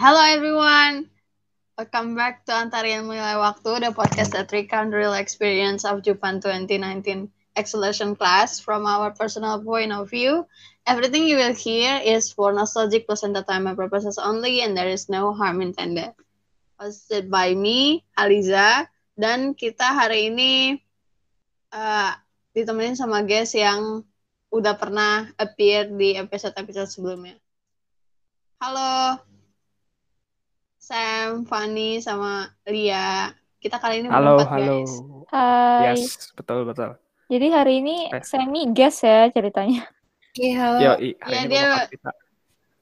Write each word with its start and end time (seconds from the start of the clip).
Hello 0.00 0.16
everyone. 0.16 1.12
Welcome 1.76 2.16
back 2.16 2.48
to 2.48 2.56
Antarian 2.56 3.04
Menilai 3.04 3.36
Waktu, 3.36 3.84
the 3.84 3.92
podcast 3.92 4.32
that 4.32 4.48
recount 4.48 4.96
the 4.96 5.04
real 5.04 5.12
experience 5.12 5.84
of 5.84 6.00
Japan 6.00 6.40
2019 6.40 7.28
acceleration 7.52 8.16
class 8.16 8.56
from 8.56 8.88
our 8.88 9.12
personal 9.12 9.60
point 9.60 9.92
of 9.92 10.08
view. 10.08 10.48
Everything 10.88 11.28
you 11.28 11.36
will 11.36 11.52
hear 11.52 12.00
is 12.00 12.32
for 12.32 12.48
nostalgic 12.48 13.04
plus 13.04 13.28
entertainment 13.28 13.76
purposes 13.76 14.16
only 14.16 14.64
and 14.64 14.72
there 14.72 14.88
is 14.88 15.12
no 15.12 15.36
harm 15.36 15.60
intended. 15.60 16.16
Hosted 16.80 17.28
by 17.28 17.52
me, 17.52 18.00
Aliza, 18.16 18.88
dan 19.20 19.52
kita 19.52 19.84
hari 19.84 20.32
ini 20.32 20.80
uh, 21.76 22.16
ditemenin 22.56 22.96
sama 22.96 23.20
guest 23.20 23.52
yang 23.52 24.00
udah 24.48 24.80
pernah 24.80 25.28
appear 25.36 25.92
di 25.92 26.16
episode-episode 26.16 26.88
sebelumnya. 26.88 27.36
Halo, 28.64 29.20
Sam, 30.90 31.46
Fanny, 31.46 32.02
sama 32.02 32.50
Lia. 32.66 33.30
Kita 33.62 33.78
kali 33.78 34.02
ini 34.02 34.10
Halo, 34.10 34.42
berempat, 34.42 34.58
halo. 34.58 34.74
guys. 34.74 34.92
Hai. 35.30 35.82
Yes, 35.94 36.34
betul, 36.34 36.66
betul. 36.66 36.98
Jadi 37.30 37.46
hari 37.46 37.78
ini 37.78 38.10
Eh. 38.10 38.18
Semi 38.26 38.66
guest 38.74 39.06
ya 39.06 39.30
ceritanya. 39.30 39.86
Iya, 40.34 40.54
halo. 40.58 40.78
Yo, 40.80 40.92
i, 40.98 41.08
hari 41.14 41.30
Iya, 41.30 41.38
ini 41.38 41.46
dia-. 41.46 41.86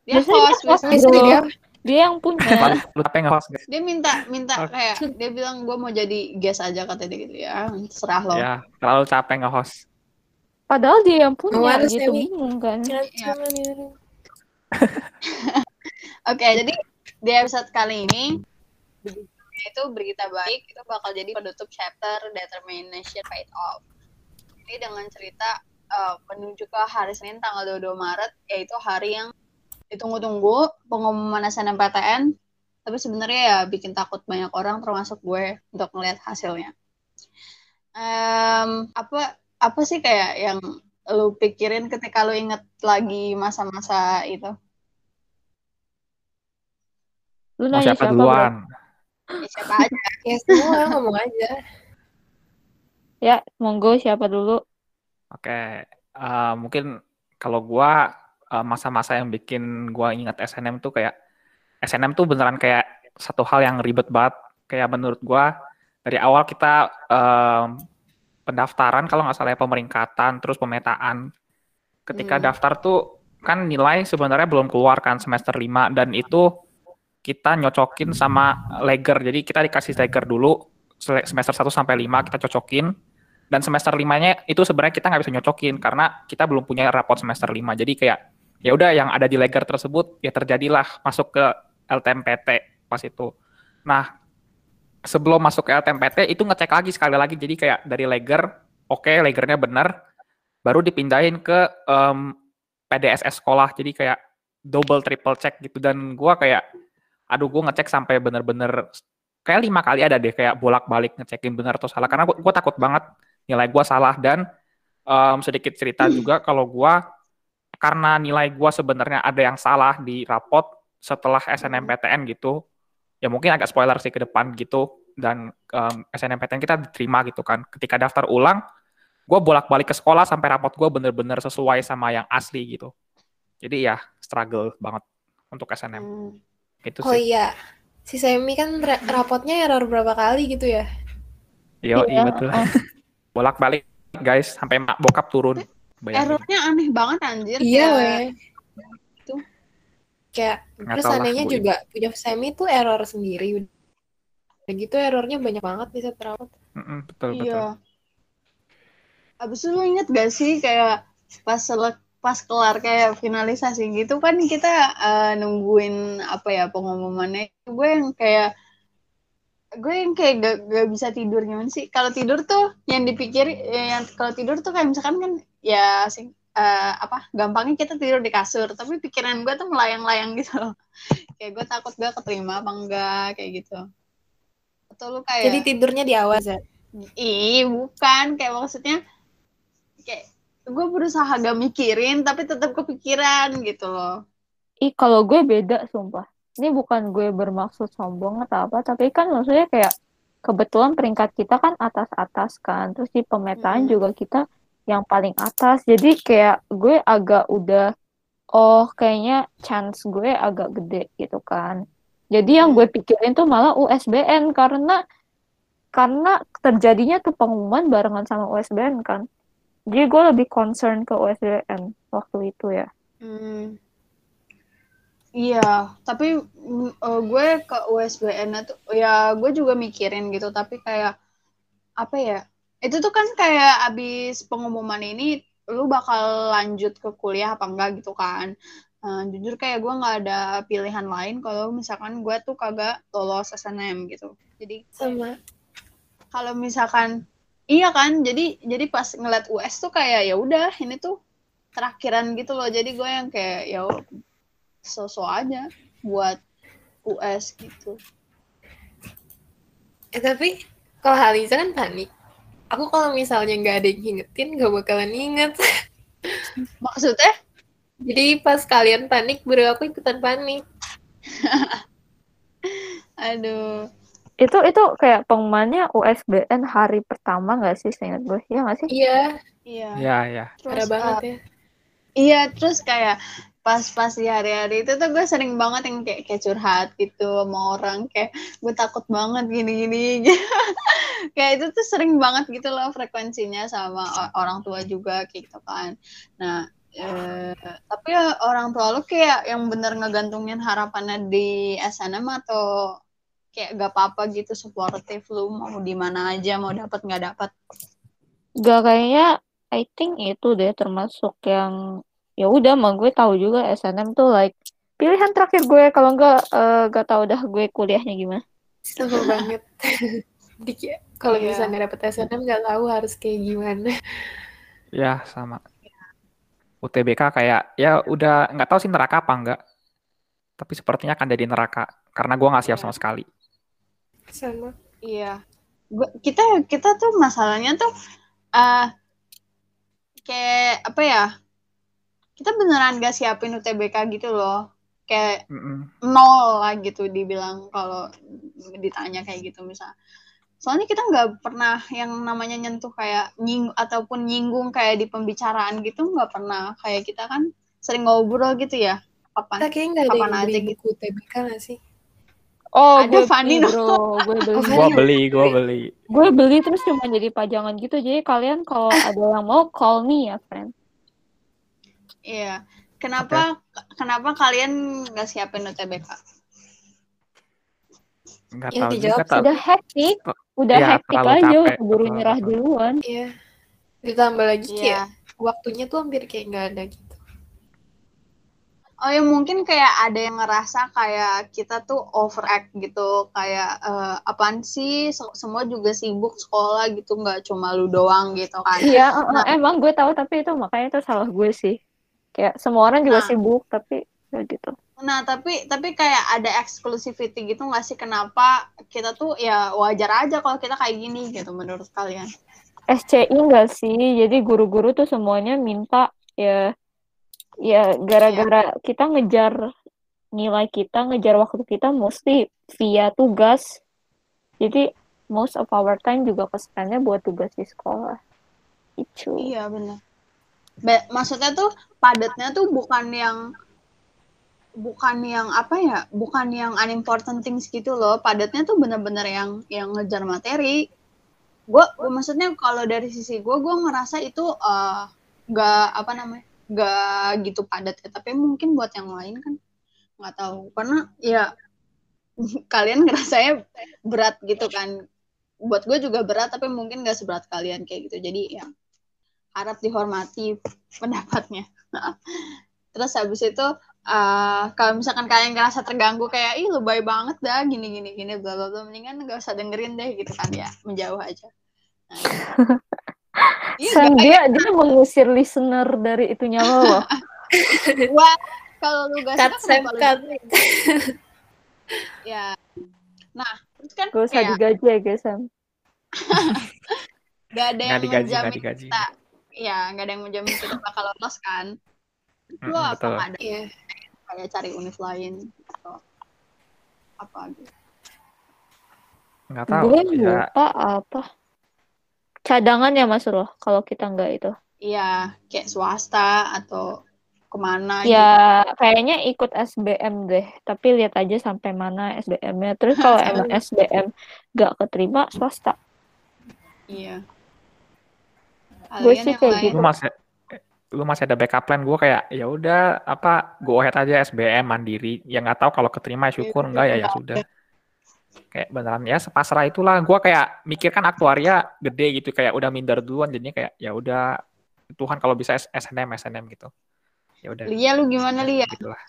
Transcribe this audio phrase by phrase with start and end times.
[0.08, 1.40] Dia Biasanya host, dia host biasanya gitu Biasanya dia
[1.78, 2.48] Dia yang punya.
[2.96, 3.66] Lu, nge-host, guys?
[3.68, 7.68] dia minta minta kayak dia bilang gue mau jadi guest aja kata dia gitu ya
[7.88, 9.84] serah lo Ya, terlalu capek nge-host.
[10.64, 12.24] Padahal dia yang punya Ke mana, gitu Semi?
[12.24, 12.80] bingung kan.
[12.80, 13.72] Jangan ya.
[16.32, 16.72] oke jadi
[17.18, 18.38] di episode kali ini
[19.58, 23.82] itu berita baik itu bakal jadi penutup chapter determination paid off
[24.62, 25.58] ini dengan cerita
[25.90, 29.34] eh, menuju ke hari Senin tanggal 22 Maret yaitu hari yang
[29.90, 32.38] ditunggu-tunggu pengumuman SNMPTN
[32.86, 36.72] tapi sebenarnya ya bikin takut banyak orang termasuk gue untuk melihat hasilnya.
[37.92, 40.58] Em, apa apa sih kayak yang
[41.12, 44.48] lu pikirin ketika lu inget lagi masa-masa itu
[47.58, 48.52] Lu Mau nanya siapa siapa, duluan?
[49.28, 51.50] Ya, siapa aja Ya semua ngomong aja.
[53.18, 54.62] Ya, monggo siapa dulu?
[55.28, 57.02] Oke, eh, mungkin
[57.36, 58.14] kalau gua
[58.48, 61.14] eh, masa-masa yang bikin gua ingat SNM tuh kayak
[61.82, 62.86] SNM tuh beneran kayak
[63.18, 64.38] satu hal yang ribet banget.
[64.70, 65.58] Kayak menurut gua
[66.04, 67.76] dari awal kita em,
[68.46, 71.28] pendaftaran kalau nggak salah ya pemeringkatan, terus pemetaan.
[72.06, 72.44] Ketika Hmm.
[72.48, 72.98] daftar tuh
[73.44, 76.50] kan nilai sebenarnya belum keluar kan semester 5 dan itu
[77.22, 79.20] kita nyocokin sama leger.
[79.20, 80.58] Jadi kita dikasih leger dulu
[80.98, 82.86] semester 1 sampai 5 kita cocokin.
[83.48, 87.48] Dan semester limanya itu sebenarnya kita nggak bisa nyocokin karena kita belum punya rapot semester
[87.48, 88.18] 5 jadi kayak
[88.60, 91.44] ya udah yang ada di leger tersebut ya terjadilah masuk ke
[91.88, 92.48] LTMPT
[92.92, 93.32] pas itu.
[93.88, 94.20] Nah
[95.00, 97.40] sebelum masuk ke LTMPT itu ngecek lagi sekali lagi.
[97.40, 98.42] Jadi kayak dari leger
[98.92, 100.04] oke legernya benar
[100.60, 102.36] baru dipindahin ke em,
[102.92, 103.72] PDSS sekolah.
[103.72, 104.18] Jadi kayak
[104.60, 105.80] double triple check gitu.
[105.80, 106.68] Dan gua kayak
[107.28, 108.88] aduh gua ngecek sampai bener-bener
[109.48, 112.04] kayak lima kali ada deh kayak bolak-balik ngecekin benar atau salah.
[112.04, 113.08] Karena gue takut banget
[113.48, 114.44] nilai gue salah dan
[115.08, 116.92] em, sedikit cerita juga kalau gue
[117.80, 120.68] karena nilai gue sebenarnya ada yang salah di rapot
[121.00, 122.60] setelah SNMPTN gitu.
[123.24, 127.64] Ya mungkin agak spoiler sih ke depan gitu dan em, SNMPTN kita diterima gitu kan.
[127.72, 128.60] Ketika daftar ulang
[129.28, 132.92] gue bolak-balik ke sekolah sampai rapot gue bener-bener sesuai sama yang asli gitu.
[133.64, 135.08] Jadi ya struggle banget
[135.48, 136.47] untuk SNM Hmm.
[136.90, 137.54] Itu Oh sih iya.
[138.08, 140.84] Si Semi kan ra- rapotnya error berapa kali gitu ya?
[141.82, 142.66] Yo, iya Iya, betul oh.
[143.36, 143.82] bolak-balik
[144.26, 145.58] guys sampai mak bokap turun
[146.02, 148.26] bayangin errornya aneh banget anjir Iya, kayak weh.
[149.20, 149.34] Itu.
[150.34, 153.46] Kayak Nggak terus lah, anehnya juga punya Semi tuh error sendiri.
[154.62, 156.48] Udah gitu errornya banyak banget di satu rapot.
[156.76, 157.78] Mm-mm, betul betul iya
[159.42, 160.90] abis itu lu inget gak sih kayak
[161.46, 167.54] pas selek pas kelar kayak finalisasi gitu kan kita eh, nungguin apa ya pengumumannya.
[167.66, 168.58] Gue yang kayak
[169.76, 171.46] gue yang kayak gak, gak bisa tidur.
[171.46, 171.86] Gimana sih?
[171.92, 176.34] Kalau tidur tuh yang dipikir eh, yang kalau tidur tuh kayak misalkan kan ya sing
[176.58, 178.74] eh, apa gampangnya kita tidur di kasur.
[178.74, 180.74] Tapi pikiran gue tuh melayang-layang gitu loh.
[181.38, 183.78] Kayak gue takut gue keterima apa enggak kayak gitu.
[184.90, 186.58] Atau lu kayak Jadi tidurnya di awal Zat.
[187.14, 188.34] Ih, bukan.
[188.34, 189.06] Kayak maksudnya
[190.02, 190.26] kayak
[190.68, 194.24] gue berusaha gak mikirin tapi tetap kepikiran gitu loh.
[194.78, 196.28] Ih, kalau gue beda sumpah.
[196.58, 199.94] Ini bukan gue bermaksud sombong atau apa, tapi kan maksudnya kayak
[200.42, 202.94] kebetulan peringkat kita kan atas-atas kan.
[202.94, 203.90] Terus di pemetaan Hmm.
[203.90, 204.40] juga kita
[204.86, 205.82] yang paling atas.
[205.86, 207.94] Jadi kayak gue agak udah
[208.48, 211.84] oh kayaknya chance gue agak gede gitu kan.
[212.28, 215.04] Jadi yang gue pikirin tuh malah USBN karena
[215.88, 219.28] karena terjadinya tuh pengumuman barengan sama USBN kan.
[219.88, 222.88] Jadi gue lebih concern ke USBN waktu itu ya.
[223.24, 223.80] Hmm.
[225.32, 226.40] Iya, tapi
[227.00, 231.16] eh, gue ke USBN tuh ya gue juga mikirin gitu tapi kayak
[231.96, 232.40] apa ya?
[232.84, 238.12] Itu tuh kan kayak abis pengumuman ini lu bakal lanjut ke kuliah apa enggak gitu
[238.12, 238.60] kan.
[238.98, 244.04] Eh, jujur kayak gue nggak ada pilihan lain kalau misalkan gue tuh kagak lolos SNM
[244.12, 244.36] gitu.
[244.60, 245.32] Jadi Sama.
[246.28, 247.24] kalau misalkan
[247.68, 251.20] iya kan jadi jadi pas ngeliat US tuh kayak ya udah ini tuh
[251.76, 253.84] terakhiran gitu loh jadi gue yang kayak ya
[254.82, 255.68] so-so aja
[256.00, 256.40] buat
[257.04, 258.00] US gitu.
[260.12, 260.64] Eh tapi
[261.04, 262.10] kalau Haliza kan panik.
[262.68, 265.52] Aku kalau misalnya nggak ada yang ngingetin nggak bakalan inget.
[266.84, 267.32] Maksudnya?
[267.98, 270.62] Jadi pas kalian panik, baru aku ikutan panik.
[273.18, 273.90] Aduh.
[274.38, 278.40] Itu itu kayak pengumumannya USBN hari pertama nggak sih, seingat gue?
[278.46, 278.88] Iya nggak sih?
[278.88, 279.18] Iya,
[279.68, 279.90] Iya.
[280.00, 280.44] Ya, ya.
[280.64, 281.36] parah Terus, banget eh, ya.
[282.18, 283.16] Iya, terus kayak
[283.60, 288.08] pas-pas di hari-hari itu tuh gue sering banget yang kayak, kayak curhat gitu sama orang
[288.08, 288.32] kayak
[288.64, 290.24] gue takut banget gini-gini
[291.36, 296.00] kayak itu tuh sering banget gitu loh frekuensinya sama orang tua juga kayak gitu kan
[296.40, 296.64] nah
[296.96, 297.52] eh,
[297.84, 302.96] tapi ya orang tua lu kayak yang bener ngegantungin harapannya di SNM atau
[303.54, 307.50] kayak gak apa-apa gitu supportive lu mau di mana aja mau dapat nggak dapat
[308.58, 309.38] Gak kayaknya
[309.70, 312.02] I think itu deh termasuk yang
[312.38, 314.56] ya udah emang gue tahu juga SNM tuh like
[314.98, 318.44] pilihan terakhir gue kalau enggak eh, gak tahu dah gue kuliahnya gimana.
[318.82, 319.62] Sama banget.
[321.18, 321.50] Kalau Iya.
[321.50, 323.90] misalnya dapet SNM nggak tahu harus kayak gimana.
[324.94, 325.58] Ya, sama.
[326.78, 329.60] UTBK kayak ya udah nggak tahu sih neraka apa enggak.
[330.58, 333.26] Tapi sepertinya akan jadi neraka karena gua nggak siap sama sekali.
[334.32, 334.74] Sama.
[335.02, 335.42] Iya.
[335.96, 336.42] Gua- kita
[336.72, 337.90] kita tuh masalahnya tuh
[338.56, 338.84] eh
[340.26, 341.18] kayak apa ya?
[342.36, 344.58] Kita beneran gak siapin UTBK gitu loh.
[345.08, 345.90] Kayak Mm-mm.
[346.14, 348.02] nol lah gitu dibilang kalau
[348.84, 349.90] ditanya kayak gitu misal.
[350.62, 356.00] Soalnya kita nggak pernah yang namanya nyentuh kayak nying ataupun nyinggung kayak di pembicaraan gitu
[356.14, 356.64] nggak pernah.
[356.82, 357.42] Kayak kita kan
[357.84, 358.96] sering ngobrol gitu ya.
[359.52, 359.64] Kita Kapan?
[359.72, 360.82] kayaknya nggak ada Kapan yang aja beli gitu.
[360.82, 361.78] buku TBK nggak sih?
[362.68, 364.60] Oh, gue Fanny beli bro, gue beli.
[364.60, 365.80] Fanny beli, gua beli.
[366.04, 367.96] Gue beli terus cuma jadi pajangan gitu.
[367.96, 370.76] Jadi kalian kalau ada yang mau call me ya, friend.
[372.20, 372.68] Iya.
[372.98, 373.62] Kenapa
[373.94, 376.08] kenapa kalian nggak siapin UTBK?
[378.48, 380.16] Nggak Ya, tahu dijawab juga tapi Udah hektik,
[380.58, 382.94] udah Iya, hektik aja, capek, udah buru nyerah duluan.
[383.04, 383.28] Iya.
[384.02, 384.80] Ditambah lagi Iya.
[384.82, 385.06] kayak
[385.38, 387.07] waktunya tuh hampir kayak nggak ada gitu.
[389.02, 394.58] Oh ya mungkin kayak ada yang ngerasa kayak kita tuh overact gitu kayak eh, apaan
[394.74, 398.80] sih Se- semua juga sibuk sekolah gitu nggak cuma lu doang gitu kan.
[398.84, 399.44] Iya, eh, Nah.
[399.50, 401.74] eh, emang gue tahu tapi itu makanya itu salah gue sih.
[402.34, 403.28] Kayak semua orang juga Nah.
[403.28, 403.94] sibuk tapi
[404.32, 404.68] ya gitu.
[405.08, 408.46] Nah tapi tapi kayak ada exclusivity gitu nggak sih kenapa
[408.92, 412.28] kita tuh ya wajar aja kalau kita kayak gini gitu menurut kalian?
[412.96, 413.96] SCI enggak sih?
[414.20, 415.96] Jadi guru-guru tuh semuanya minta
[416.44, 416.72] ya
[417.58, 419.74] ya gara-gara kita ngejar
[420.30, 422.46] nilai kita, ngejar waktu kita mesti
[422.78, 423.82] via tugas.
[424.62, 424.94] Jadi
[425.30, 428.18] most of our time juga kesannya buat tugas di sekolah.
[428.98, 429.38] Itu.
[429.38, 429.98] Iya benar.
[430.78, 433.36] Ba- maksudnya tuh padatnya tuh bukan yang
[434.78, 438.22] bukan yang apa ya, bukan yang unimportant things gitu loh.
[438.22, 440.86] Padatnya tuh bener-bener yang yang ngejar materi.
[441.68, 445.02] Gue, maksudnya kalau dari sisi gue, gue ngerasa itu eh,
[445.48, 448.08] nggak apa namanya, nggak gitu padat ya.
[448.12, 449.54] Tapi mungkin buat yang lain kan
[450.20, 450.60] nggak tahu.
[450.76, 451.44] Karena ya
[452.72, 453.64] kalian ngerasanya
[454.04, 455.08] berat gitu kan.
[455.58, 458.22] Buat gue juga berat, tapi mungkin nggak seberat kalian kayak gitu.
[458.22, 458.66] Jadi ya
[459.58, 460.54] harap dihormati
[461.02, 461.66] pendapatnya.
[462.94, 463.66] Terus habis itu
[464.08, 468.56] eh kalau misalkan kalian ngerasa terganggu kayak ih lebay banget dah gini gini gini bla
[468.56, 471.52] bla bla mendingan nggak usah dengerin deh gitu kan ya menjauh aja.
[472.08, 472.80] Nah,
[473.76, 477.04] iya nggak- dia dia mengusir listener dari itunya lo loh.
[478.16, 478.36] Wah,
[478.78, 480.18] kalau lu gak Cut, suka Sam, kenapa lu cut.
[482.32, 482.44] ya.
[483.32, 485.20] Nah, terus kan Gak usah kayak digaji ya guys.
[485.20, 485.40] Sam.
[487.54, 488.86] gak ada yang digaji, menjamin digaji.
[488.86, 489.04] kita,
[489.50, 491.66] ya gak ada yang menjamin kita bakal lolos kan.
[492.60, 493.10] Lu Mm-mm, apa betul.
[493.10, 493.60] nggak ada Iya.
[494.26, 495.34] kayak cari univ lain
[495.66, 495.96] atau
[497.16, 497.72] apa gitu?
[499.48, 499.82] Nggak tahu.
[499.84, 501.22] Gue Ya, lupa apa.
[502.48, 504.52] Cadangan ya Mas Roh kalau kita nggak itu.
[504.80, 507.04] Iya, kayak swasta atau
[507.52, 508.16] ke mana gitu.
[508.16, 510.46] Ya kayaknya ikut SBM deh.
[510.64, 512.72] Tapi lihat aja sampai mana SBM-nya.
[512.80, 514.16] Terus kalau emang SBM
[514.56, 515.76] nggak keterima swasta.
[516.88, 517.20] Iya.
[519.04, 519.76] Gue sih yang kayak lain, gitu.
[519.76, 520.08] lu masih
[520.88, 525.20] lu masih ada backup plan gue kayak ya udah apa go ahead aja SBM mandiri
[525.28, 527.44] ya nggak tahu kalau keterima ya syukur enggak ya ya sudah
[528.48, 533.00] kayak beneran ya sepasrah itulah gue kayak mikir kan aktuaria gede gitu kayak udah minder
[533.04, 534.40] duluan jadinya kayak ya udah
[534.96, 536.68] Tuhan kalau bisa S- SNM SNM gitu
[537.44, 538.64] ya udah Lia lu gimana Lia?
[538.68, 539.00] gitulah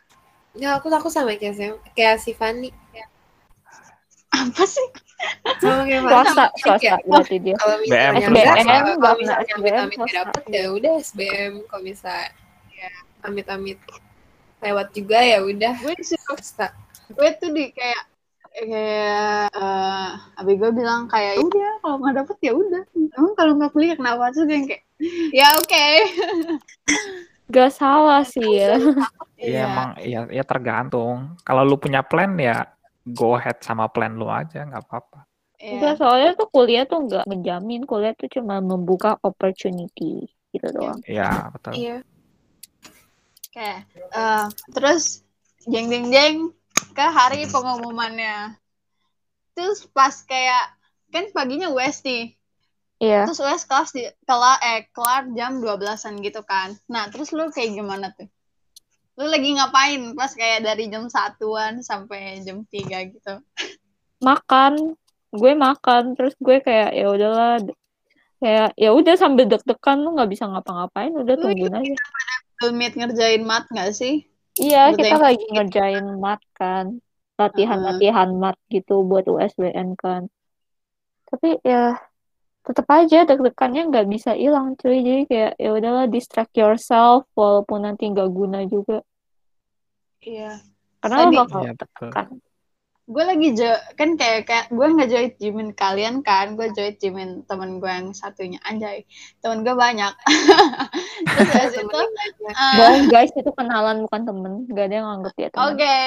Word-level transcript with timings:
Ya 0.58 0.82
aku 0.82 0.90
aku 0.90 1.14
sama 1.14 1.38
kayak 1.38 1.56
Sam, 1.56 1.78
kayak 1.94 2.18
si 2.26 2.34
Fanny. 2.34 2.74
Apa 4.34 4.66
sih? 4.66 4.88
Sama 5.62 5.86
kayak 5.86 6.02
Fanny. 6.10 6.26
Swasta, 6.26 6.46
swasta 6.58 6.96
berarti 7.06 7.36
dia. 7.38 7.56
Kalau 7.62 7.78
misalnya 7.86 8.18
SBM, 8.18 8.86
kalau 8.98 9.16
misalnya 9.22 9.54
amit-amit 9.54 10.00
dapet 10.10 10.44
ya 10.50 10.64
udah 10.74 10.92
SBM. 10.98 11.54
Kalau 11.70 11.84
misalnya 11.86 12.90
amit-amit 13.22 13.78
lewat 14.60 14.88
juga 14.92 15.22
ya 15.22 15.38
udah 15.46 15.74
Gue 15.86 15.94
disuruh 15.94 16.34
swasta. 16.34 16.74
gue 17.14 17.30
tuh 17.38 17.50
di 17.54 17.70
kayak 17.70 18.09
kayak 18.68 19.48
eh 19.56 20.10
abi 20.36 20.54
gue 20.60 20.72
bilang 20.76 21.08
kayak 21.08 21.40
"Ya 21.40 21.44
udah 21.44 21.72
kalau 21.80 21.96
nggak 22.04 22.16
dapet 22.24 22.38
ya 22.44 22.52
udah 22.52 22.84
emang 23.16 23.34
kalau 23.40 23.54
nggak 23.56 23.72
kuliah 23.72 23.96
kenapa 23.96 24.34
tuh 24.36 24.44
gue 24.44 24.56
yang 24.56 24.68
kayak 24.68 24.84
ya 25.32 25.48
oke 25.56 25.86
Gak 27.50 27.74
salah 27.74 28.22
sih 28.22 28.46
ya. 28.46 28.78
Iya 29.34 29.66
emang 29.66 29.90
ya, 30.06 30.22
ya 30.30 30.44
tergantung. 30.46 31.34
Kalau 31.42 31.66
lu 31.66 31.82
punya 31.82 32.06
plan 32.06 32.38
ya 32.38 32.70
go 33.10 33.34
ahead 33.34 33.58
sama 33.66 33.90
plan 33.90 34.14
lu 34.14 34.30
aja 34.30 34.70
nggak 34.70 34.86
apa-apa. 34.86 35.26
Iya. 35.58 35.74
Enggak, 35.74 35.94
soalnya 35.98 36.32
tuh 36.38 36.48
kuliah 36.54 36.86
tuh 36.86 37.10
nggak 37.10 37.26
menjamin. 37.26 37.90
Kuliah 37.90 38.14
tuh 38.14 38.30
cuma 38.30 38.62
membuka 38.62 39.18
opportunity 39.26 40.30
gitu 40.54 40.68
doang. 40.70 41.02
Iya 41.10 41.50
betul. 41.50 41.74
Iya. 41.74 41.98
Oke, 43.50 43.72
eh, 43.98 44.46
terus 44.70 45.26
jeng 45.66 45.90
jeng 45.90 46.14
jeng 46.14 46.36
ke 46.94 47.06
hari 47.06 47.46
pengumumannya. 47.48 48.58
Terus 49.54 49.86
pas 49.92 50.14
kayak 50.24 50.76
kan 51.10 51.26
paginya 51.34 51.70
US 51.74 52.02
nih. 52.06 52.38
Iya. 53.00 53.24
Terus 53.32 53.40
US 53.40 53.64
kelas 53.64 53.90
di 53.96 54.04
kelar 54.28 54.60
eh 54.60 54.88
kelar 54.92 55.32
jam 55.32 55.64
12-an 55.64 56.20
gitu 56.20 56.44
kan. 56.44 56.76
Nah, 56.92 57.08
terus 57.08 57.32
lu 57.32 57.48
kayak 57.48 57.80
gimana 57.80 58.12
tuh? 58.12 58.28
Lu 59.20 59.28
lagi 59.28 59.56
ngapain 59.56 60.16
pas 60.16 60.32
kayak 60.32 60.64
dari 60.64 60.92
jam 60.92 61.08
satuan 61.08 61.80
sampai 61.84 62.44
jam 62.44 62.64
3 62.68 63.16
gitu? 63.16 63.34
Makan. 64.20 64.96
Gue 65.32 65.52
makan. 65.56 66.16
Terus 66.16 66.36
gue 66.40 66.60
kayak 66.60 66.92
ya 66.96 67.08
udahlah. 67.08 67.60
Kayak 68.40 68.72
ya 68.80 68.96
udah 68.96 69.16
sambil 69.20 69.48
deg-degan 69.48 70.00
lu 70.00 70.16
nggak 70.16 70.32
bisa 70.32 70.48
ngapa-ngapain. 70.48 71.12
Udah 71.16 71.36
Lu 71.36 71.44
tungguin 71.48 71.76
aja. 71.76 71.96
Meet 72.72 73.00
ngerjain 73.00 73.44
mat 73.48 73.68
nggak 73.72 73.92
sih? 73.96 74.28
Iya, 74.60 74.92
Betul 74.92 74.98
kita 75.00 75.16
ya? 75.16 75.24
lagi 75.24 75.46
ngerjain 75.50 76.06
mat 76.20 76.42
kan. 76.52 76.86
Latihan-latihan 77.40 78.30
mat 78.36 78.60
gitu 78.68 79.08
buat 79.08 79.24
USBN 79.24 79.96
kan. 79.96 80.28
Tapi 81.26 81.56
ya 81.64 81.96
tetap 82.60 82.86
aja 82.92 83.24
deg-degannya 83.24 83.88
nggak 83.88 84.08
bisa 84.12 84.36
hilang 84.36 84.76
cuy. 84.76 85.00
Jadi 85.00 85.22
kayak 85.26 85.54
ya 85.56 85.70
udahlah 85.72 86.06
distract 86.12 86.52
yourself 86.54 87.24
walaupun 87.34 87.88
nanti 87.88 88.12
nggak 88.12 88.28
guna 88.28 88.68
juga. 88.68 89.00
Iya. 90.20 90.60
Karena 91.00 91.16
lo 91.16 91.24
Tadi- 91.24 91.40
bakal 91.40 91.62
Iya 91.64 91.74
betul. 91.80 92.10
tekan. 92.12 92.28
Gue 93.10 93.24
lagi 93.26 93.58
jo 93.58 93.66
kan 93.98 94.14
kayak 94.14 94.46
kayak 94.46 94.66
gue 94.70 94.86
nggak 94.86 95.10
join 95.10 95.30
jimin 95.42 95.70
kalian 95.74 96.22
kan, 96.22 96.54
gue 96.54 96.70
join 96.78 96.94
jimin 97.02 97.42
temen 97.50 97.82
gue 97.82 97.90
yang 97.90 98.14
satunya 98.14 98.62
anjay. 98.62 99.02
Temen 99.42 99.66
gue 99.66 99.74
banyak. 99.74 100.14
Terus 101.50 101.74
itu 101.74 102.00
Bohong 102.54 103.10
guys, 103.10 103.34
itu 103.34 103.50
kenalan 103.58 104.06
bukan 104.06 104.22
temen. 104.30 104.54
Gak 104.70 104.86
ada 104.94 104.96
yang 105.02 105.08
nganggep 105.10 105.34
dia 105.42 105.50
teman. 105.50 105.66
Oke, 105.74 105.98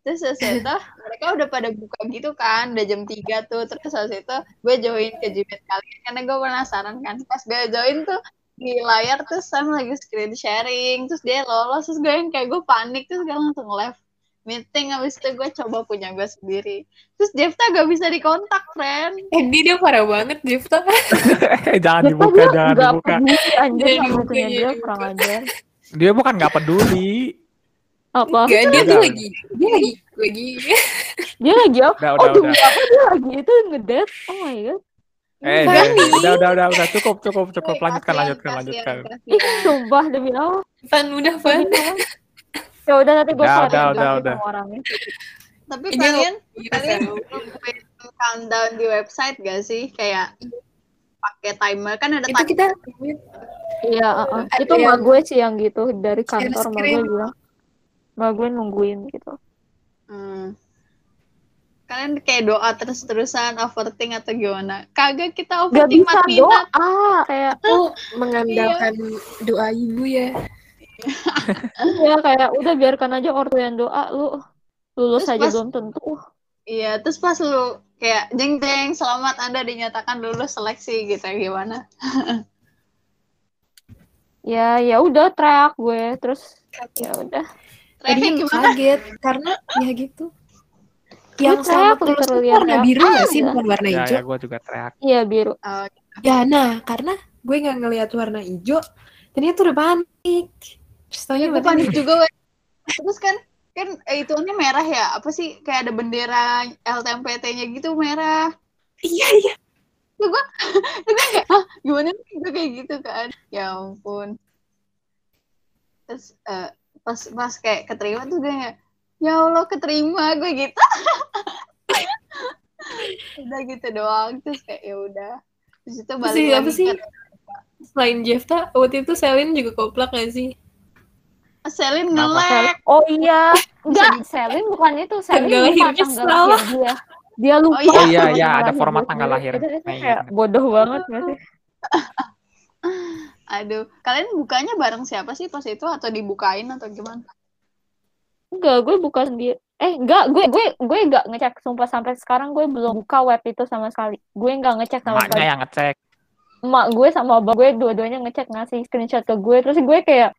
terus 0.00 0.20
habis 0.22 0.40
itu 0.40 0.76
mereka 1.02 1.24
udah 1.36 1.46
pada 1.50 1.68
buka 1.76 1.98
gitu 2.08 2.30
kan, 2.32 2.72
udah 2.72 2.84
jam 2.88 3.04
3 3.04 3.52
tuh. 3.52 3.62
Terus 3.68 3.92
habis 3.92 4.24
itu 4.24 4.36
gue 4.64 4.74
join 4.80 5.12
ke 5.20 5.28
Gmail 5.36 5.60
kalian 5.60 5.98
karena 6.08 6.20
gue 6.24 6.36
penasaran 6.40 6.96
kan. 7.04 7.16
Pas 7.28 7.42
gue 7.44 7.60
join 7.68 8.08
tuh 8.08 8.20
di 8.56 8.80
layar 8.80 9.20
terus 9.28 9.44
Sam 9.52 9.68
lagi 9.68 9.92
screen 10.00 10.32
sharing, 10.32 11.12
terus 11.12 11.20
dia 11.20 11.44
lolos, 11.44 11.84
terus 11.84 12.00
gue 12.00 12.08
yang 12.08 12.32
kayak 12.32 12.48
gue 12.48 12.64
panik, 12.64 13.04
terus 13.04 13.28
gue 13.28 13.36
langsung 13.36 13.68
live 13.68 14.00
meeting 14.46 14.94
habis 14.94 15.18
itu 15.18 15.34
gue 15.34 15.48
coba 15.58 15.82
punya 15.82 16.14
gue 16.14 16.24
sendiri 16.24 16.86
terus 17.18 17.34
Jefta 17.34 17.66
gak 17.74 17.90
bisa 17.90 18.06
dikontak 18.06 18.62
friend 18.72 19.18
Eh, 19.34 19.42
dia, 19.50 19.60
dia 19.66 19.76
parah 19.76 20.06
banget, 20.06 20.38
Jefta. 20.40 20.80
jangan 21.84 22.02
Dia 22.06 22.10
dibuka, 22.14 22.42
jangan 22.54 22.74
dibuka. 22.78 23.14
peduli 23.18 23.50
anjir 23.58 23.86
sama 23.86 24.06
dibuka, 24.06 24.24
punya 24.30 24.46
dia 24.48 24.70
kurang 24.78 25.00
ajar. 25.02 25.40
Dia 25.86 26.10
bukan 26.10 26.32
nggak 26.34 26.52
peduli. 26.54 27.12
Apa? 28.10 28.40
Enggak, 28.48 28.62
dia 28.72 28.82
tuh 28.86 28.98
lagi, 29.02 29.26
dia 29.52 29.68
lagi, 29.76 29.92
lagi. 30.16 30.46
Dia 31.36 31.54
lagi 31.54 31.78
apa? 31.84 31.96
Udah, 32.00 32.10
oh, 32.10 32.16
udah, 32.16 32.32
demi 32.32 32.48
udah. 32.56 32.64
apa 32.64 32.80
dia 32.80 33.02
lagi 33.12 33.32
itu 33.36 33.52
ngedate? 33.68 34.12
Oh 34.26 34.36
my 34.40 34.56
god. 34.64 34.80
Eh, 35.36 35.62
nih. 35.68 36.10
udah, 36.16 36.32
udah, 36.40 36.48
udah, 36.56 36.66
udah, 36.72 36.86
cukup, 36.96 37.16
cukup, 37.20 37.46
cukup. 37.52 37.76
Lanjutkan, 37.76 38.14
lanjutkan, 38.16 38.50
lanjutkan. 38.56 38.94
Ih, 39.28 39.42
sumpah 39.60 40.04
demi 40.08 40.32
apa? 40.32 40.64
Fan, 40.88 41.06
udah, 41.12 41.34
Fan. 41.44 41.68
Ya 42.86 42.94
udah 42.96 43.12
nanti 43.14 43.32
gue 43.32 43.42
share 43.44 43.66
udah, 43.66 44.10
udah, 44.22 44.34
orangnya. 44.40 44.80
tapi 45.66 45.86
Eh, 45.90 45.98
kalian 45.98 46.34
Iya, 46.54 46.70
kalian 46.70 47.00
countdown 48.14 48.70
di 48.78 48.86
website 48.86 49.36
gak 49.38 49.60
sih 49.60 49.90
kayak 49.90 50.38
pakai 51.18 51.58
timer 51.58 51.98
kan 51.98 52.14
ada 52.14 52.22
Itu 52.24 52.32
timer 52.32 52.46
kita 52.46 52.64
Iya. 53.82 54.08
Ada 54.46 54.62
itu 54.62 54.72
yang- 54.72 54.86
mak 54.88 54.98
gue 55.02 55.18
sih 55.20 55.36
yang 55.36 55.58
gitu 55.58 55.90
dari 55.92 56.22
kantor 56.22 56.62
screen. 56.64 56.96
gue 56.96 57.04
bilang. 57.04 57.34
Mak 58.14 58.30
gue 58.32 58.48
nungguin 58.48 59.00
gitu. 59.10 59.32
Hmm. 60.06 60.54
Kalian 61.86 62.18
kayak 62.18 62.46
doa 62.46 62.70
terus-terusan 62.72 63.58
overthink 63.58 64.14
atau 64.16 64.32
gimana? 64.32 64.86
Kagak 64.90 65.34
kita 65.34 65.66
overthink 65.66 66.02
bisa 66.02 66.14
mat 66.14 66.26
minat. 66.26 66.66
doa 66.70 66.90
kayak 67.26 67.54
tuh 67.60 67.84
mengandalkan 68.14 68.94
doa 69.42 69.66
ibu 69.70 70.02
ya. 70.02 70.30
Ya 72.06 72.14
kayak 72.24 72.48
udah 72.58 72.74
biarkan 72.80 73.10
aja 73.20 73.30
ortu 73.32 73.56
yang 73.60 73.74
doa 73.80 74.02
lu 74.12 74.26
lulus 74.96 75.24
Terus 75.24 75.32
aja 75.36 75.46
pas- 75.46 75.52
belum 75.54 75.68
tentu. 75.74 76.00
Iya, 76.66 76.98
terus 76.98 77.18
pas 77.22 77.38
lu 77.38 77.78
kayak 78.02 78.34
jeng 78.34 78.58
jeng 78.58 78.90
selamat 78.98 79.36
Anda 79.38 79.60
dinyatakan 79.62 80.18
lulus 80.18 80.50
seleksi 80.58 81.06
gitu 81.06 81.26
gimana? 81.38 81.86
Ya 84.46 84.78
ya 84.78 85.02
udah 85.02 85.34
teriak 85.34 85.74
gue 85.74 86.02
terus 86.22 86.42
ya 86.94 87.10
udah. 87.18 87.44
Tadi 87.98 88.20
gimana? 88.38 88.62
kaget 88.70 89.00
karena 89.18 89.52
ya 89.82 89.90
gitu. 89.90 90.24
Yang 91.36 91.58
teriak 91.66 91.98
lulus 92.00 92.26
itu 92.26 92.38
literally 92.38 92.48
warna 92.54 92.72
teriak. 92.72 92.84
biru 92.86 93.02
Ah, 93.04 93.24
sih, 93.26 93.40
gila. 93.42 93.50
bukan 93.52 93.66
warna 93.68 93.88
Ya, 93.88 93.94
hijau? 93.98 94.16
ya, 94.16 94.20
gue 94.22 94.36
juga 94.40 94.56
teriak. 94.62 94.92
Iya 95.02 95.20
biru. 95.26 95.52
Oh, 95.60 95.84
Ya, 96.24 96.36
nah 96.48 96.70
karena 96.88 97.12
gue 97.46 97.56
nggak 97.62 97.76
ngelihat 97.78 98.10
warna 98.16 98.40
hijau, 98.42 98.80
jadi 99.36 99.44
tuh 99.54 99.62
udah 99.70 99.76
panik. 99.76 100.46
Warna 101.10 101.62
panik 101.62 101.90
juga. 101.94 102.26
Terus 102.86 103.18
kan 103.22 103.36
kan 103.76 103.88
eh, 104.08 104.24
itu 104.24 104.32
ini 104.34 104.52
merah 104.56 104.86
ya? 104.86 105.04
Apa 105.18 105.28
sih 105.30 105.60
kayak 105.62 105.86
ada 105.86 105.92
bendera 105.92 106.64
LTMPT-nya 106.82 107.64
gitu 107.76 107.94
merah. 107.94 108.50
Iya 109.04 109.28
iya. 109.42 109.54
Terus 110.16 110.28
gue 110.32 110.44
terus 111.04 111.14
gue 111.14 111.26
kayak, 111.36 111.46
ah 111.52 111.64
gimana 111.84 112.08
gue 112.16 112.52
kayak 112.52 112.70
gitu 112.84 112.96
kan? 113.04 113.28
Ya 113.52 113.76
ampun. 113.76 114.40
Terus 116.08 116.34
eh, 116.48 116.70
pas 117.04 117.20
pas 117.30 117.52
kayak 117.60 117.86
keterima 117.86 118.24
tuh 118.26 118.40
gue 118.40 118.50
kayak 118.50 118.76
ya 119.20 119.32
Allah 119.44 119.64
keterima 119.68 120.34
gue 120.40 120.50
gitu. 120.56 120.82
udah 123.42 123.60
gitu 123.66 123.86
doang 123.94 124.38
terus 124.42 124.60
kayak 124.62 124.82
ya 124.84 124.96
udah 124.96 125.34
terus 125.82 125.96
itu 126.02 126.14
balik 126.18 126.34
sih, 126.34 126.46
lagi 126.50 126.60
apa 126.62 126.70
sih? 126.70 126.86
ke 126.86 126.94
Selain 127.86 128.18
Jefta, 128.24 128.72
waktu 128.72 129.04
itu 129.04 129.12
Selin 129.14 129.52
juga 129.52 129.70
koplak 129.76 130.10
nggak 130.10 130.32
sih? 130.32 130.56
Selin 131.68 132.08
ngelek 132.10 132.74
Oh 132.84 133.02
iya, 133.06 133.50
enggak, 133.82 134.22
Selin 134.22 134.64
bukan 134.66 134.92
itu, 134.98 135.16
Selin 135.20 135.46
Tanggal 135.46 135.60
lupa 135.62 135.84
lahirnya 135.86 136.04
tanggal 136.06 136.26
salah. 136.26 136.46
lahir 136.46 136.66
dia. 136.70 136.92
Dia 137.36 137.56
lupa. 137.60 137.76
Oh 137.76 137.82
iya. 137.82 137.92
Oh 137.92 138.06
iya, 138.06 138.24
iya, 138.32 138.48
ada 138.60 138.72
format 138.72 139.04
tanggal 139.04 139.28
lahir. 139.28 139.52
Itu, 139.54 139.66
itu 139.66 139.78
iya, 139.84 140.00
kayak 140.00 140.20
bener. 140.24 140.32
bodoh 140.32 140.66
banget 140.70 141.02
gak 141.04 141.22
sih? 141.24 141.36
aduh 143.46 143.86
kalian 144.02 144.26
bukanya 144.34 144.74
bareng 144.74 145.02
siapa 145.02 145.30
sih 145.34 145.46
pas 145.46 145.62
itu 145.62 145.86
atau 145.86 146.10
dibukain 146.10 146.66
atau 146.66 146.90
gimana 146.90 147.22
Enggak, 148.46 148.86
gue 148.86 148.96
buka 148.98 149.26
sendiri. 149.26 149.58
Eh, 149.76 149.98
enggak, 149.98 150.30
gue 150.30 150.46
gue 150.46 150.64
gue 150.78 150.98
enggak 151.02 151.26
ngecek 151.26 151.58
sumpah 151.60 151.90
sampai 151.90 152.14
sekarang 152.14 152.54
gue 152.54 152.62
belum 152.64 153.02
buka 153.02 153.26
web 153.26 153.42
itu 153.42 153.66
sama 153.66 153.90
sekali. 153.90 154.22
Gue 154.32 154.54
enggak 154.54 154.78
ngecek 154.78 155.02
sama 155.02 155.18
Emaknya 155.18 155.34
sekali. 155.34 155.50
yang 155.50 155.60
ngecek. 155.66 155.94
Emak 156.62 156.86
gue 156.94 157.08
sama 157.10 157.32
abang 157.42 157.58
gue 157.58 157.68
dua-duanya 157.74 158.22
ngecek 158.22 158.46
ngasih 158.46 158.86
screenshot 158.86 159.26
ke 159.26 159.34
gue 159.34 159.56
terus 159.60 159.76
gue 159.76 159.98
kayak 160.00 160.30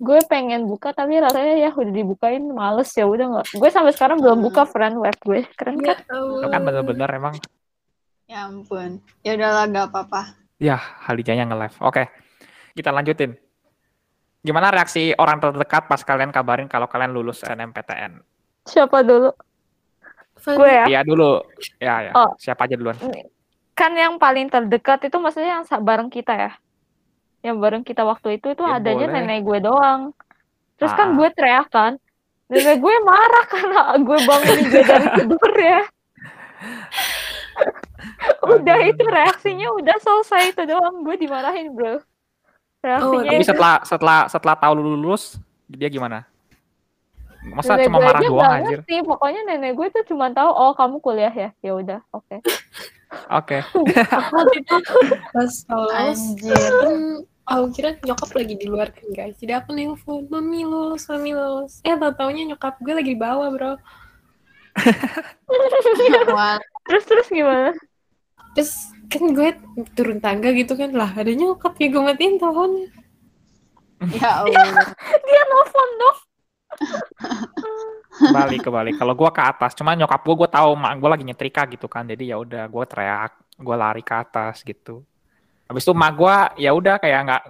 gue 0.00 0.18
pengen 0.24 0.64
buka 0.64 0.90
tapi 0.90 1.16
rasanya 1.16 1.60
ya 1.60 1.70
udah 1.70 1.92
dibukain 1.92 2.40
males 2.48 2.88
ya 2.90 3.04
udah 3.04 3.26
nggak 3.30 3.46
gue 3.52 3.68
sampai 3.68 3.92
sekarang 3.92 4.16
belum 4.16 4.40
Hmm. 4.40 4.46
buka 4.48 4.62
friend 4.64 4.96
web 4.96 5.12
gue 5.14 5.44
keren 5.52 5.76
Ya 5.78 5.92
kan 5.94 6.00
Itu 6.40 6.48
kan 6.48 6.60
bener-bener 6.62 7.10
emang 7.10 7.34
ya 8.24 8.46
ampun 8.46 8.98
ya 9.20 9.34
udahlah 9.34 9.64
gak 9.66 9.86
apa-apa 9.88 10.22
Ya, 10.56 10.76
Halijanya 10.76 11.44
nge-live. 11.46 11.72
Oke, 11.80 12.04
kita 12.74 12.88
lanjutin. 12.90 13.32
Gimana 14.38 14.68
reaksi 14.68 15.12
orang 15.14 15.40
terdekat 15.40 15.84
pas 15.84 15.96
kalian 15.98 16.28
kabarin 16.28 16.64
kalau 16.64 16.84
kalian 16.84 17.12
lulus 17.12 17.40
NMPTN? 17.42 18.20
siapa 18.62 19.00
dulu 19.00 19.32
gue 20.38 20.68
ya 20.70 20.84
Iya 20.86 21.00
dulu. 21.02 21.40
Ya, 21.76 21.94
ya. 22.02 22.12
Oh. 22.14 22.36
Siapa 22.36 22.64
aja 22.64 22.76
duluan? 22.76 22.96
kan 23.72 23.92
yang 23.92 24.16
paling 24.16 24.48
terdekat 24.48 25.00
itu 25.02 25.16
maksudnya 25.16 25.56
yang 25.56 25.64
bareng 25.64 26.08
kita 26.08 26.32
ya 26.32 26.52
yang 27.40 27.56
bareng 27.56 27.80
kita 27.80 28.02
waktu 28.02 28.36
itu 28.36 28.52
itu 28.52 28.62
Ya, 28.62 28.76
adanya 28.76 29.06
boleh. 29.06 29.16
nenek 29.20 29.40
gue 29.42 29.58
doang 29.62 30.00
terus 30.76 30.92
Ah. 30.92 30.98
kan 30.98 31.08
gue 31.12 31.28
teriak 31.32 31.68
kan 31.68 31.92
nenek 32.46 32.78
gue 32.78 32.94
marah 33.00 33.44
karena 33.46 33.80
gue 33.96 34.18
bangunin 34.22 34.66
dia 34.66 34.82
dari 34.82 35.06
tidur 35.16 35.52
ya 35.54 35.80
udah 38.42 38.76
Aduh. 38.76 38.90
itu 38.90 39.04
reaksinya 39.06 39.68
udah 39.72 39.96
selesai 39.98 40.42
itu 40.50 40.62
doang 40.64 41.00
gue 41.00 41.16
dimarahin 41.16 41.72
bro 41.72 42.00
reaksinya 42.80 43.24
Tapi 43.26 43.36
itu 43.36 43.46
setelah 43.46 43.74
setelah 43.82 44.18
setelah 44.26 44.56
tahu 44.56 44.72
lu 44.74 44.96
lulus, 44.96 45.36
dia 45.66 45.86
gimana? 45.86 46.24
Masa 47.42 47.76
nenek 47.76 47.84
cuma 47.86 47.96
gue 47.96 48.04
marah 48.06 48.20
aja 48.20 48.28
doang 48.28 48.50
anjir? 48.50 48.78
ngerti. 48.80 48.96
Pokoknya 49.02 49.40
nenek 49.44 49.72
gue 49.74 49.86
tuh 49.90 50.04
cuma 50.06 50.26
tahu 50.28 50.48
oh 50.48 50.72
kamu 50.72 50.96
kuliah 50.98 51.28
ya. 51.30 51.48
Ya 51.60 51.72
udah, 51.72 52.00
oke. 52.10 52.40
Oke. 53.30 53.58
Aku 54.16 54.32
waktu 54.34 54.56
itu 54.60 54.76
pas 55.28 55.52
lulus, 55.68 55.92
Anjir. 55.92 56.72
Aku 57.50 57.66
kira 57.74 57.98
nyokap 58.06 58.30
lagi 58.30 58.54
di 58.54 58.66
luar 58.70 58.94
kan 58.94 59.10
guys. 59.10 59.34
Jadi 59.42 59.52
aku 59.58 59.74
nelpon, 59.74 60.30
mami 60.30 60.62
lulus, 60.62 61.10
mami 61.10 61.34
lulus. 61.34 61.82
Eh 61.82 61.98
tau 61.98 62.14
taunya 62.14 62.54
nyokap 62.54 62.78
gue 62.78 62.94
lagi 62.94 63.10
di 63.10 63.18
bawah 63.18 63.50
bro. 63.50 63.74
Terus 66.86 67.04
terus 67.04 67.28
gimana? 67.28 67.74
Terus 68.54 68.72
kan 69.10 69.34
gue 69.34 69.50
turun 69.98 70.22
tangga 70.22 70.54
gitu 70.54 70.78
kan 70.78 70.94
lah 70.94 71.10
ada 71.10 71.30
nyokap 71.34 71.74
ya 71.82 71.90
gue 71.90 72.02
matiin 72.02 72.38
teleponnya. 72.38 72.88
ya 74.14 74.30
Allah. 74.46 74.86
Dia 75.26 75.42
nelfon 75.50 75.90
dong. 75.98 76.18
Kembali 78.20 78.56
kembali. 78.60 78.90
Kalau 79.00 79.14
gua 79.16 79.30
ke 79.32 79.42
atas, 79.42 79.72
cuma 79.72 79.96
nyokap 79.96 80.20
gua 80.24 80.36
gua 80.44 80.50
tahu 80.50 80.70
mak 80.76 80.98
gua 81.00 81.16
lagi 81.16 81.24
nyetrika 81.24 81.64
gitu 81.72 81.88
kan. 81.88 82.04
Jadi 82.04 82.30
ya 82.30 82.36
udah 82.36 82.68
gua 82.68 82.84
teriak, 82.84 83.32
gua 83.56 83.76
lari 83.80 84.02
ke 84.04 84.12
atas 84.12 84.60
gitu. 84.60 85.04
Habis 85.70 85.86
itu 85.86 85.94
mak 85.94 86.18
gua 86.18 86.50
ya 86.58 86.74
udah 86.74 86.98
kayak 86.98 87.20
nggak 87.30 87.42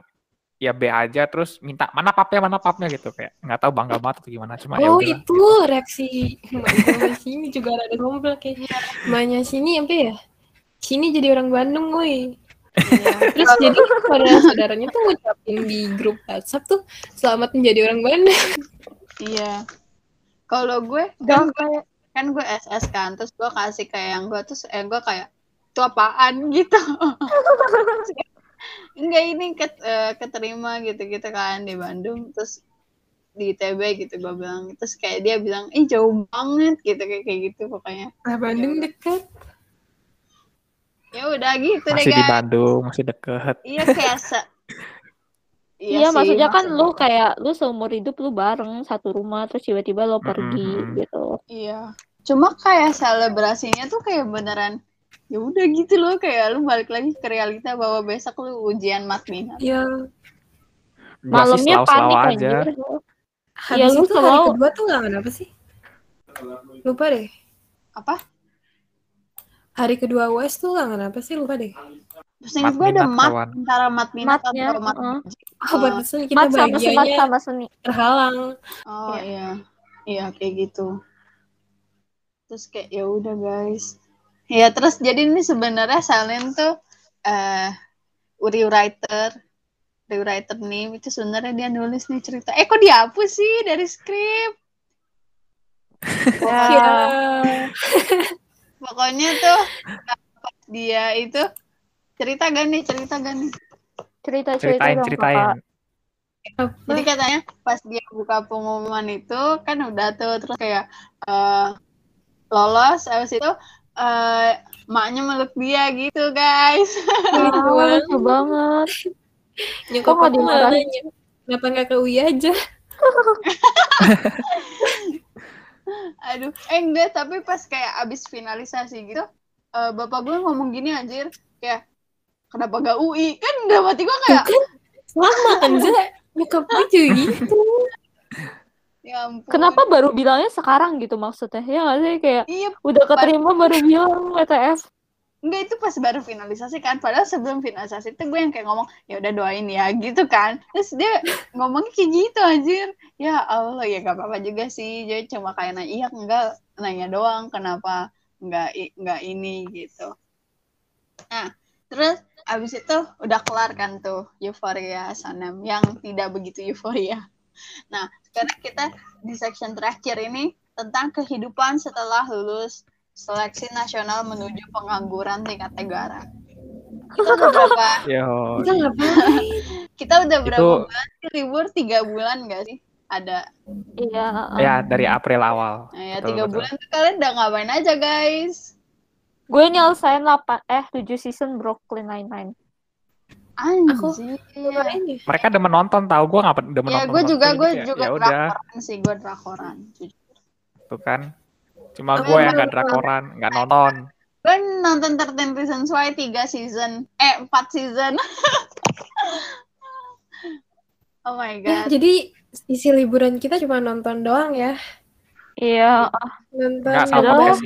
ya 0.60 0.76
B 0.76 0.92
aja 0.92 1.24
terus 1.24 1.56
minta 1.64 1.88
mana 1.96 2.12
papnya 2.12 2.44
mana 2.44 2.60
papnya 2.60 2.92
gitu 2.92 3.16
kayak 3.16 3.32
nggak 3.40 3.64
tahu 3.64 3.72
bangga 3.72 3.96
banget 3.96 4.20
atau 4.20 4.28
gimana 4.28 4.60
cuma 4.60 4.76
ya 4.76 4.92
Oh 4.92 5.00
udah 5.00 5.08
itu 5.08 5.40
reaksi 5.64 6.36
emaknya 6.52 7.16
sini 7.16 7.48
juga 7.48 7.80
ada 7.80 7.96
komplek 7.96 8.38
kayaknya. 8.44 8.68
Emaknya 9.08 9.40
sini 9.40 9.80
apa 9.80 9.94
ya? 9.96 10.16
Sini 10.84 11.16
jadi 11.16 11.32
orang 11.32 11.48
Bandung 11.48 11.96
woi. 11.96 12.36
Terus 13.34 13.50
jadi 13.56 13.76
pada 14.04 14.26
saudaranya 14.44 14.86
tuh 14.92 15.00
ngucapin 15.08 15.56
di 15.64 15.80
grup 15.96 16.20
WhatsApp 16.28 16.68
tuh 16.68 16.84
selamat 17.16 17.56
menjadi 17.56 17.88
orang 17.88 18.00
Bandung. 18.04 18.44
Iya. 19.16 19.64
Kalau 20.44 20.84
gue 20.84 21.08
kan 21.24 21.48
gue 21.48 21.68
kan 22.10 22.26
gue 22.36 22.44
SS 22.44 22.84
kan, 22.92 23.16
terus 23.16 23.32
gue 23.32 23.48
kasih 23.48 23.86
kayak 23.88 24.08
yang 24.18 24.24
gue 24.28 24.40
terus 24.44 24.66
eh 24.68 24.82
gue 24.82 25.00
kayak 25.00 25.32
itu 25.70 25.80
apaan 25.80 26.34
gitu. 26.56 26.80
Enggak 29.10 29.24
ini 29.26 29.46
ket, 29.52 29.74
eh, 29.76 30.12
keterima 30.14 30.78
gitu-gitu 30.80 31.28
kan 31.28 31.62
di 31.62 31.74
Bandung, 31.74 32.30
terus 32.30 32.62
di 33.30 33.50
ITB 33.50 33.80
gitu 33.96 34.18
gue 34.18 34.34
bilang 34.36 34.74
terus 34.74 34.94
kayak 34.94 35.22
dia 35.22 35.38
bilang 35.38 35.70
ih 35.70 35.82
jauh 35.84 36.26
banget 36.26 36.78
gitu 36.80 36.98
kayak 36.98 37.22
kayak 37.22 37.40
gitu 37.48 37.66
pokoknya 37.68 38.10
Lah 38.20 38.36
Bandung 38.36 38.78
deket. 38.78 39.22
ya 41.10 41.26
udah 41.28 41.52
gitu 41.56 41.86
deh 41.86 41.94
masih 41.96 42.10
di 42.10 42.14
guys 42.16 42.26
Bandung 42.28 42.80
masih 42.86 43.04
deket 43.06 43.56
iya 43.62 43.82
kayak 43.82 44.18
se 44.18 44.38
Iya, 45.80 46.06
sih, 46.06 46.12
maksudnya 46.12 46.48
kan 46.50 46.68
maksud- 46.68 46.76
lu 46.76 46.88
kayak 46.92 47.30
lu 47.40 47.50
seumur 47.50 47.88
hidup 47.88 48.12
lu 48.20 48.28
bareng 48.30 48.84
satu 48.84 49.16
rumah 49.16 49.48
terus 49.48 49.64
tiba-tiba 49.64 50.04
lo 50.04 50.20
pergi 50.20 50.76
Mm-mm. 50.76 50.92
gitu. 50.92 51.40
Iya. 51.48 51.96
Cuma 52.20 52.52
kayak 52.52 52.92
selebrasinya 52.92 53.88
tuh 53.88 54.04
kayak 54.04 54.28
beneran 54.28 54.84
ya 55.30 55.38
udah 55.38 55.64
gitu 55.70 55.94
loh 55.94 56.18
kayak 56.18 56.52
lu 56.52 56.66
balik 56.66 56.90
lagi 56.90 57.14
ke 57.14 57.24
realita 57.24 57.78
bahwa 57.78 58.02
besok 58.02 58.42
lu 58.42 58.66
ujian 58.66 59.06
mat 59.06 59.22
minat. 59.26 59.62
Ya 59.62 59.86
Malamnya 61.20 61.84
panik 61.84 62.16
aja 62.16 62.28
anjir. 62.32 62.56
habis 63.54 63.76
Ya, 63.76 63.86
lu 63.88 64.02
itu 64.02 64.14
hari 64.16 64.24
selalu- 64.24 64.48
kedua 64.50 64.68
tuh 64.72 64.82
nggak 64.84 65.02
kenapa 65.06 65.28
sih? 65.30 65.48
Lupa 66.80 67.04
deh. 67.08 67.28
Apa? 67.92 68.14
Hari 69.72 69.94
kedua 69.96 70.28
US 70.30 70.56
tuh 70.56 70.72
nggak 70.72 70.88
kenapa 70.90 71.18
sih? 71.20 71.36
Lupa 71.36 71.54
deh. 71.54 71.72
Terus 72.40 72.54
ini 72.56 72.64
Mat 72.64 72.74
gue 72.74 72.86
ada 72.88 73.04
mat 73.04 73.30
kawan. 73.30 73.48
antara 73.52 73.86
mat 73.92 74.10
minat 74.16 74.40
Matnya, 74.40 74.64
atau 74.72 74.80
mat 74.80 74.96
heeh. 74.96 75.18
uji. 75.20 75.40
Oh, 75.60 75.76
pantesan 75.76 76.20
kita 76.24 76.36
Mat 76.96 77.08
sama 77.12 77.38
seni. 77.38 77.66
terhalang. 77.84 78.36
Oh 78.88 79.16
iya. 79.20 79.60
Iya 80.08 80.32
kayak 80.32 80.52
gitu. 80.58 81.04
Terus 82.48 82.64
kayak 82.66 82.88
ya 82.88 83.04
udah 83.04 83.36
guys. 83.36 84.00
Ya 84.50 84.74
terus 84.74 84.98
jadi 84.98 85.30
ini 85.30 85.46
sebenarnya 85.46 86.02
Salen 86.02 86.58
tuh 86.58 86.82
eh 87.22 87.70
rewriter 88.42 89.30
rewriter 90.10 90.58
nih 90.58 90.98
itu 90.98 91.06
sebenarnya 91.06 91.54
dia 91.54 91.68
nulis 91.70 92.10
nih 92.10 92.18
cerita. 92.18 92.50
Eh 92.58 92.66
kok 92.66 92.82
dihapus 92.82 93.30
sih 93.30 93.54
dari 93.62 93.86
skrip? 93.86 94.52
Ya. 96.42 96.66
Ya. 96.66 96.90
Pokoknya 98.82 99.30
tuh 99.38 99.60
dia 100.66 101.14
itu 101.14 101.42
cerita 102.18 102.50
gak 102.50 102.66
nih 102.66 102.82
cerita 102.82 103.22
gak 103.22 103.34
nih? 103.38 103.52
Cerita 104.26 104.50
cerita 104.58 104.82
ceritain 104.82 104.96
dong 104.98 105.06
ceritain 105.06 105.46
kakak. 105.46 105.56
Jadi 106.90 107.02
katanya 107.06 107.38
pas 107.62 107.78
dia 107.86 108.02
buka 108.10 108.50
pengumuman 108.50 109.06
itu 109.14 109.62
kan 109.62 109.78
udah 109.78 110.08
tuh 110.18 110.42
terus 110.42 110.58
kayak 110.58 110.90
eh, 111.22 111.68
lolos 112.50 113.06
habis 113.06 113.30
itu 113.30 113.50
eh 114.00 114.52
maknya 114.88 115.20
meluk 115.22 115.52
dia 115.54 115.92
gitu 115.92 116.32
guys. 116.32 116.90
Ah, 117.36 117.68
lucu 118.00 118.16
banget. 118.18 118.88
Nyokap 119.92 120.14
nggak 120.16 120.32
aku 120.32 120.40
malah 120.40 120.70
nanya, 120.72 121.00
kenapa 121.44 121.64
nggak 121.68 121.86
ke 121.92 121.96
UI 122.00 122.16
aja? 122.18 122.52
Aduh, 126.30 126.52
eh 126.70 126.80
enggak 126.80 127.12
tapi 127.12 127.42
pas 127.42 127.58
kayak 127.66 128.06
abis 128.06 128.24
finalisasi 128.30 129.10
gitu 129.10 129.24
eh, 129.74 129.90
bapak 129.94 130.20
gue 130.22 130.36
ngomong 130.38 130.70
gini 130.70 130.94
anjir 130.94 131.26
kayak 131.58 131.86
kenapa 132.50 132.82
gak 132.82 132.98
UI 132.98 133.38
kan 133.38 133.54
udah 133.66 133.80
mati 133.86 134.02
gue 134.06 134.18
kayak 134.26 134.44
sama 135.10 135.52
kan 135.58 135.70
Za? 135.82 135.90
Nyokap 136.38 136.64
gue 136.70 136.84
juga 136.94 137.14
gitu. 137.18 137.58
Ya 139.10 139.18
ampun. 139.26 139.50
Kenapa 139.50 139.80
baru 139.90 140.08
bilangnya 140.14 140.50
sekarang 140.54 141.02
gitu 141.02 141.18
maksudnya? 141.18 141.62
Ya 141.66 141.80
nggak 141.82 141.98
sih? 141.98 142.14
Kayak 142.22 142.44
Iya, 142.46 142.68
udah 142.80 143.04
keterima 143.10 143.50
baru 143.52 143.76
bilang 143.82 144.12
WTF. 144.38 144.80
enggak 145.40 145.60
itu 145.72 145.74
pas 145.80 145.96
baru 145.96 146.20
finalisasi 146.20 146.76
kan. 146.84 147.00
Padahal 147.00 147.24
sebelum 147.24 147.64
finalisasi 147.64 148.12
itu 148.12 148.22
gue 148.28 148.38
yang 148.44 148.52
kayak 148.52 148.68
ngomong 148.68 148.84
ya 149.08 149.16
udah 149.24 149.32
doain 149.32 149.66
ya 149.72 149.88
gitu 149.96 150.28
kan. 150.28 150.60
Terus 150.76 150.92
dia 151.00 151.12
ngomongnya 151.56 151.90
kayak 151.96 152.10
gitu 152.12 152.40
anjir. 152.44 152.88
Ya 153.16 153.40
Allah 153.40 153.88
ya 153.88 154.04
gak 154.04 154.20
apa-apa 154.20 154.36
juga 154.44 154.68
sih. 154.68 155.08
Jadi 155.08 155.32
cuma 155.32 155.56
kayak 155.56 155.80
nanya 155.80 155.88
iya 155.88 156.06
enggak. 156.12 156.60
Nanya 156.76 157.06
doang 157.08 157.48
kenapa 157.48 158.12
enggak 158.36 158.68
enggak 159.00 159.20
ini 159.24 159.64
gitu. 159.72 160.12
Nah 161.32 161.56
terus 161.88 162.20
abis 162.44 162.72
itu 162.76 162.96
udah 163.18 163.40
kelar 163.40 163.72
kan 163.74 163.98
tuh 164.04 164.28
euforia 164.44 165.10
Sanem 165.16 165.64
yang 165.64 165.82
tidak 166.04 166.36
begitu 166.36 166.68
euforia 166.68 167.26
nah 167.88 168.06
sekarang 168.30 168.58
kita 168.62 168.84
di 169.20 169.34
section 169.36 169.72
terakhir 169.74 170.16
ini 170.16 170.54
tentang 170.72 171.12
kehidupan 171.12 171.76
setelah 171.76 172.24
lulus 172.30 172.86
seleksi 173.12 173.68
nasional 173.76 174.24
menuju 174.24 174.64
pengangguran 174.72 175.44
tingkat 175.44 175.68
negara. 175.76 176.24
Kita 177.10 177.30
udah 177.36 177.48
berapa? 177.52 177.88
yo 178.14 178.28
Kita? 178.62 178.72
Kita 179.98 180.14
udah 180.24 180.38
berapa 180.40 180.62
Itu- 180.62 180.80
bulan 180.88 181.06
libur? 181.34 181.64
Tiga 181.74 181.98
bulan 182.06 182.48
gak 182.48 182.64
sih? 182.64 182.78
Ada. 183.10 183.42
Iya. 183.98 184.26
ya 184.62 184.74
dari 184.86 185.02
April 185.02 185.42
awal 185.42 185.90
Nah, 185.90 185.98
ya 185.98 186.16
Betul, 186.22 186.28
tiga 186.30 186.42
betul. 186.46 186.54
bulan 186.54 186.70
tuh 186.78 186.88
kalian 186.94 187.14
udah 187.18 187.30
ngapain 187.34 187.70
aja 187.74 187.92
guys? 187.98 188.56
Gue 189.50 189.64
nyelesain 189.66 190.22
8 190.22 190.62
eh 190.70 190.84
7 190.94 191.18
season 191.18 191.58
Brooklyn 191.58 192.06
Nine-Nine. 192.06 192.54
Aku- 193.60 194.12
Anjir. 194.12 194.38
Ngapain 194.52 195.02
ya? 195.04 195.16
mereka 195.22 195.46
demen 195.48 195.70
nonton 195.70 196.02
tahu 196.04 196.24
gue 196.26 196.40
nggak 196.40 196.56
demen 196.70 196.88
Ya 196.88 196.92
nonton 196.98 197.10
gue 197.10 197.22
juga 197.28 197.46
Brooklyn, 197.48 197.54
gue 197.54 197.70
kayak, 197.70 197.86
juga 197.86 198.00
ya 198.00 198.08
udah 198.10 198.30
drakoran 198.30 198.76
sih 198.80 198.96
gue 198.98 199.14
drakoran. 199.16 199.76
tuh 200.86 200.98
kan 200.98 201.20
cuma 201.92 202.12
Tapi 202.16 202.26
gue 202.26 202.38
yang 202.40 202.54
nggak 202.54 202.70
drakoran 202.70 203.22
nggak 203.36 203.52
nonton 203.52 203.92
Gue 204.40 204.54
nonton 204.80 205.10
13 205.14 205.52
Reasons 205.52 205.88
Why 205.88 206.10
3 206.10 206.46
season. 206.46 207.06
Eh 207.14 207.34
4 207.44 207.48
season. 207.68 208.16
oh 211.22 211.34
my 211.36 211.60
Ya, 211.60 211.84
god. 211.84 211.92
jadi 211.92 212.12
sisi 212.50 212.88
liburan 212.90 213.36
kita 213.36 213.60
cuma 213.60 213.78
nonton 213.78 214.22
doang 214.22 214.56
ya. 214.56 214.74
Iya, 215.54 216.08
Nonton 216.50 216.88
nggak 216.88 217.06
sama 217.06 217.30
podcast 217.36 217.60